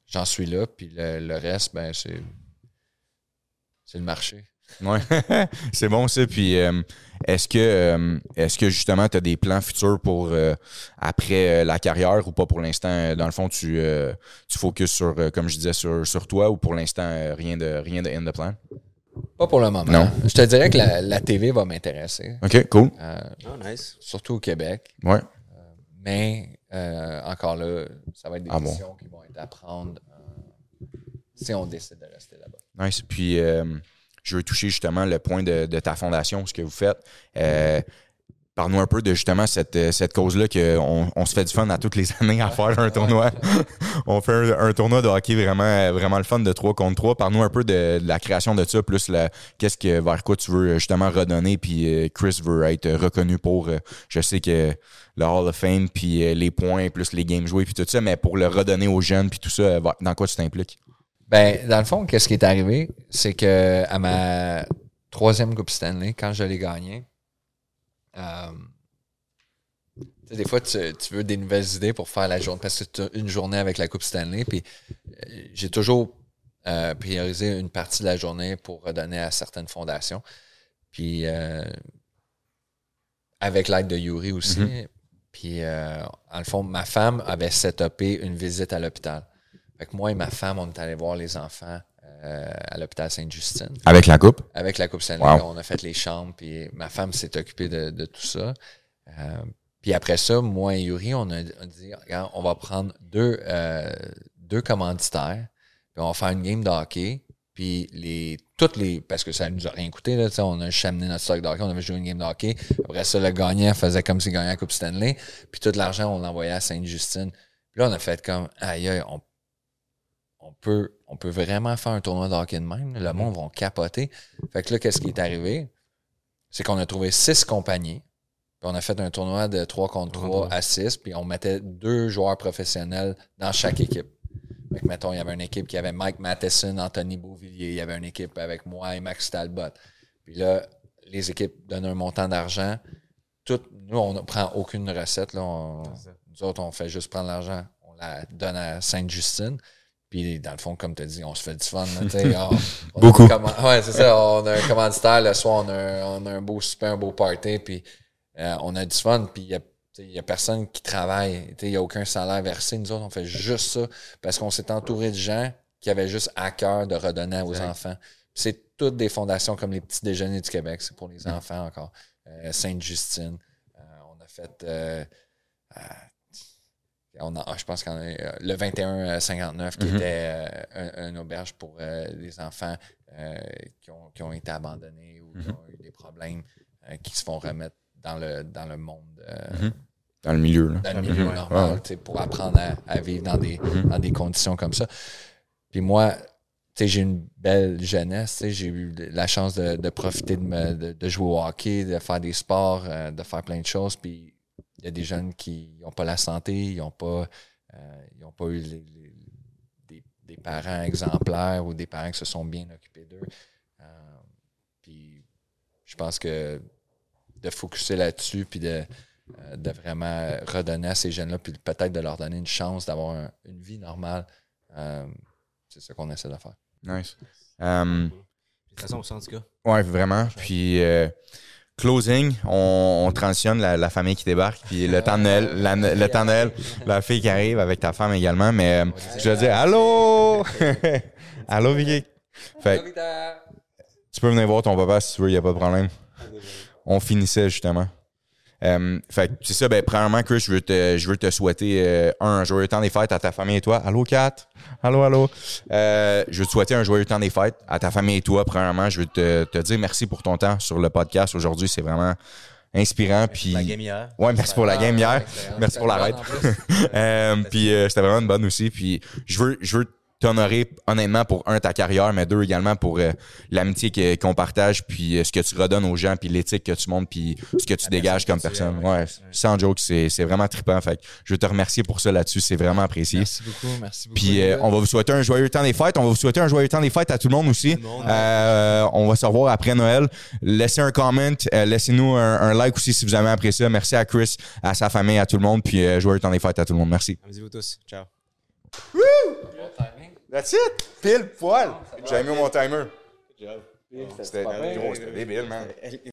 [0.07, 0.67] j'en suis là.
[0.67, 2.23] Puis le, le reste, ben, c'est
[3.95, 4.45] le marché.
[4.83, 5.01] Ouais,
[5.73, 6.27] c'est bon ça.
[6.27, 6.83] Puis euh,
[7.27, 10.55] est-ce que euh, est-ce que justement tu as des plans futurs pour euh,
[10.99, 13.15] après euh, la carrière ou pas pour l'instant?
[13.17, 14.13] Dans le fond, tu, euh,
[14.49, 17.57] tu focuses sur, euh, comme je disais, sur, sur toi ou pour l'instant euh, rien
[17.57, 18.55] de rien de in the plan?
[19.37, 19.91] Pas pour le moment.
[19.91, 20.11] Non.
[20.25, 22.91] Je te dirais que la, la TV va m'intéresser, OK, cool.
[23.01, 23.97] euh, Oh, nice.
[23.99, 24.95] surtout au Québec.
[25.03, 25.19] Ouais.
[26.05, 28.73] Mais euh, encore là, ça va être des Ah bon.
[29.01, 30.87] qui vont être à prendre euh,
[31.35, 32.87] si on décide de rester là-bas.
[32.87, 33.03] Nice.
[33.03, 33.65] Puis, euh,
[34.29, 36.99] je veux toucher justement le point de, ta fondation, ce que vous faites.
[37.37, 37.81] Euh,
[38.55, 41.79] Parle-nous un peu de justement cette, euh, cause-là qu'on on se fait du fun à
[41.79, 43.31] toutes les années à faire un tournoi.
[44.09, 47.15] on fait un, tournoi de hockey vraiment, vraiment le fun de 3 contre 3.
[47.15, 49.13] Parle-nous un peu de, la création de ça, plus
[49.59, 51.57] qu'est-ce que vers quoi tu veux justement redonner.
[51.57, 54.75] Puis euh, Chris veut être reconnu pour, euh, je sais que
[55.19, 58.01] le Hall of Fame, puis euh, les points, plus les games joués, puis tout ça,
[58.01, 60.79] mais pour le redonner aux jeunes, puis tout ça, euh, dans quoi tu t'impliques?
[61.29, 62.91] Ben, dans le fond, qu'est-ce qui est arrivé?
[63.11, 64.65] C'est que à ma
[65.11, 67.05] troisième Coupe Stanley, quand je l'ai gagnée,
[68.17, 68.53] euh,
[70.31, 73.03] des fois, tu, tu veux des nouvelles idées pour faire la journée, parce que tu
[73.03, 76.15] as une journée avec la Coupe Stanley, puis euh, j'ai toujours
[76.67, 80.23] euh, priorisé une partie de la journée pour redonner à certaines fondations.
[80.91, 81.65] Puis, euh,
[83.41, 84.61] avec l'aide de Yuri aussi.
[85.33, 89.27] Puis, euh, en le fond, ma femme avait setupé une visite à l'hôpital.
[89.79, 91.79] Fait que moi et ma femme, on est allés voir les enfants
[92.25, 93.77] euh, à l'hôpital Sainte-Justine.
[93.87, 94.43] Avec la coupe?
[94.55, 95.53] Avec la Coupe Stanley, Wow.
[95.53, 98.55] on a fait les chambres, puis ma femme s'est occupée de, de tout ça.
[99.09, 99.43] Euh,
[99.81, 102.93] puis après ça, moi et Yuri, on a, on a dit, regarde, on va prendre
[103.01, 103.93] deux, euh,
[104.37, 105.47] deux commanditaires,
[105.95, 107.23] puis on va faire une game de hockey,
[107.55, 110.61] puis les, toutes les, parce que ça nous a rien coûté, là, tu sais, on
[110.61, 112.57] a chaminé notre stock de hockey, on avait joué une game de hockey.
[112.85, 115.17] Après ça, le gagnant faisait comme s'il gagnait la Coupe Stanley,
[115.53, 117.31] puis tout l'argent, on l'envoyait à Sainte-Justine.
[117.31, 119.21] Puis là, on a fait comme, aïe, aïe, on,
[120.49, 122.97] on peut, on peut vraiment faire un tournoi de hockey de même.
[122.97, 124.11] Le monde va capoter.
[124.53, 125.69] Fait que là, qu'est-ce qui est arrivé?
[126.51, 128.01] C'est qu'on a trouvé six compagnies.
[128.61, 130.97] Puis on a fait un tournoi de 3 contre 3 à 6.
[130.97, 134.09] Puis on mettait deux joueurs professionnels dans chaque équipe.
[134.73, 137.69] Fait que, mettons, il y avait une équipe qui avait Mike Matheson, Anthony Beauvillier.
[137.69, 139.71] Il y avait une équipe avec moi et Max Talbot.
[140.25, 140.67] Puis là,
[141.07, 142.79] les équipes donnent un montant d'argent.
[143.45, 145.33] Tout, nous, on ne prend aucune recette.
[145.35, 145.43] Là.
[145.43, 147.65] On- nous autres, on fait juste prendre l'argent.
[147.83, 149.59] On la donne à Sainte-Justine.
[150.11, 151.85] Puis, dans le fond, comme tu as dit, on se fait du fun.
[151.85, 152.55] là, on-
[152.95, 153.25] on a Beaucoup.
[153.27, 154.17] ouais, c'est ça.
[154.19, 155.21] On a un commanditaire.
[155.21, 157.59] Le soir, on a un, on a un beau super, un beau party.
[157.59, 157.83] Puis,
[158.39, 159.29] euh, on a du fun.
[159.33, 161.55] Puis, il y a, tu sais, il y a personne qui travaille.
[161.61, 162.79] Il n'y a aucun salaire versé.
[162.79, 163.87] Nous autres, on fait juste ça
[164.23, 167.95] parce qu'on s'est entouré de gens qui avaient juste à cœur de redonner aux enfants.
[168.01, 170.81] Puis C'est toutes des fondations comme les petits déjeuners du Québec.
[170.81, 171.93] C'est pour les enfants encore.
[172.29, 173.37] Euh, Sainte-Justine.
[173.79, 173.83] Euh,
[174.17, 174.65] on a fait.
[174.65, 175.05] euh,
[177.21, 179.97] on a, je pense qu'on a euh, le 2159 qui Mhm.
[179.97, 182.77] était euh, un, un auberge pour euh, les enfants
[183.19, 183.37] euh,
[183.81, 186.43] qui, ont, qui ont été abandonnés ou qui ont eu des problèmes,
[186.91, 189.21] euh, qui se font remettre dans, le, dans le monde.
[189.29, 189.73] euh, Mhm.
[190.23, 190.69] Dans le milieu.
[190.69, 190.81] Là.
[190.81, 191.35] dans le milieu Mhm.
[191.35, 191.97] normal, Ouais.
[191.97, 193.83] pour apprendre à, à vivre dans des, Mhm.
[193.89, 194.87] dans des conditions comme ça.
[195.71, 196.13] Puis moi,
[196.75, 200.37] tu sais, j'ai une belle jeunesse, tu sais, j'ai eu la chance de, de profiter
[200.37, 203.61] de, me- de, de jouer au hockey, de faire des sports, euh, de faire plein
[203.61, 203.95] de choses.
[203.97, 204.35] Puis
[204.79, 207.29] il y a des jeunes qui n'ont pas la santé, ils n'ont pas,
[207.75, 209.15] euh, ils ont pas eu les- les-
[209.89, 213.21] des, des parents exemplaires ou des parents qui se sont bien occupés d'eux.
[213.81, 214.17] Euh,
[214.83, 215.25] puis
[215.85, 216.61] je pense que
[217.37, 218.85] de focuser là-dessus, puis de,
[219.39, 223.17] euh, de vraiment redonner à ces jeunes-là, puis peut-être de leur donner une chance d'avoir
[223.17, 224.27] un- une vie normale.
[224.77, 225.07] Euh,
[225.69, 226.55] c'est ce qu'on essaie de faire.
[226.83, 227.17] Nice.
[227.59, 228.11] Um,
[228.71, 229.47] Félicitations au centre, en tout cas.
[229.73, 230.27] ouais, vraiment.
[230.37, 231.09] Puis, euh,
[231.79, 234.61] closing, on, on transitionne la, la famille qui débarque.
[234.67, 236.51] Puis le temps de Noël, la- le temps de Noël,
[236.87, 238.53] la fille qui arrive avec ta femme également.
[238.53, 238.85] Mais euh,
[239.19, 240.45] je veux dire, allô!
[241.49, 242.05] allô, Vicky?
[242.61, 242.83] Fait
[244.13, 245.89] tu peux venir voir ton papa si tu veux, il n'y a pas de problème.
[246.87, 247.87] On finissait justement.
[248.65, 252.11] Euh, fait c'est ça, ben, premièrement, Chris, je veux te, je veux te souhaiter euh,
[252.21, 253.77] un joyeux temps des fêtes à ta famille et toi.
[253.77, 254.35] Allô, Kat?
[254.83, 255.31] Allô, allô?
[255.71, 258.45] Euh, je veux te souhaiter un joyeux temps des fêtes à ta famille et toi.
[258.45, 261.69] Premièrement, je veux te, te dire merci pour ton temps sur le podcast aujourd'hui.
[261.69, 262.15] C'est vraiment
[262.75, 263.27] inspirant.
[263.33, 264.09] Puis, La game hier.
[264.19, 265.23] ouais, merci pour la game hier.
[265.59, 266.49] Merci pour la plus.
[266.95, 268.71] Euh, puis euh, c'était vraiment une bonne aussi.
[268.71, 269.87] Puis je veux, je veux
[270.21, 273.13] t'honorer honnêtement pour un ta carrière, mais deux également pour euh,
[273.51, 276.73] l'amitié que- qu'on partage, puis euh, ce que tu redonnes aux gens, puis l'éthique que
[276.73, 280.49] tu montres, puis ce que tu dégages comme personne Ouais, sans joke, c'est c'est vraiment
[280.49, 280.81] trippant.
[280.81, 283.21] Fait que je veux te remercier pour ça là-dessus, c'est vraiment apprécié.
[283.21, 284.21] Merci beaucoup, merci beaucoup.
[284.21, 285.97] Puis euh, on va vous souhaiter un joyeux temps des fêtes.
[285.99, 287.77] On va vous souhaiter un joyeux temps des fêtes à tout le monde aussi.
[287.77, 288.05] Tout le monde.
[288.09, 290.09] Euh, on va se revoir après Noël.
[290.43, 293.69] Laissez un comment, euh, laissez-nous un, un like aussi si vous avez apprécié ça.
[293.71, 295.63] Merci à Chris, à sa famille, à tout le monde.
[295.63, 296.91] Puis euh, joyeux temps des fêtes à tout le monde.
[296.91, 297.19] Merci.
[297.25, 297.79] Amusez-vous tous.
[297.89, 298.05] Ciao.
[300.31, 300.89] That's it!
[301.01, 301.75] Pile poil!
[302.05, 302.85] J'ai mis mon timer.
[303.91, 305.69] Gros, c'était débile, man.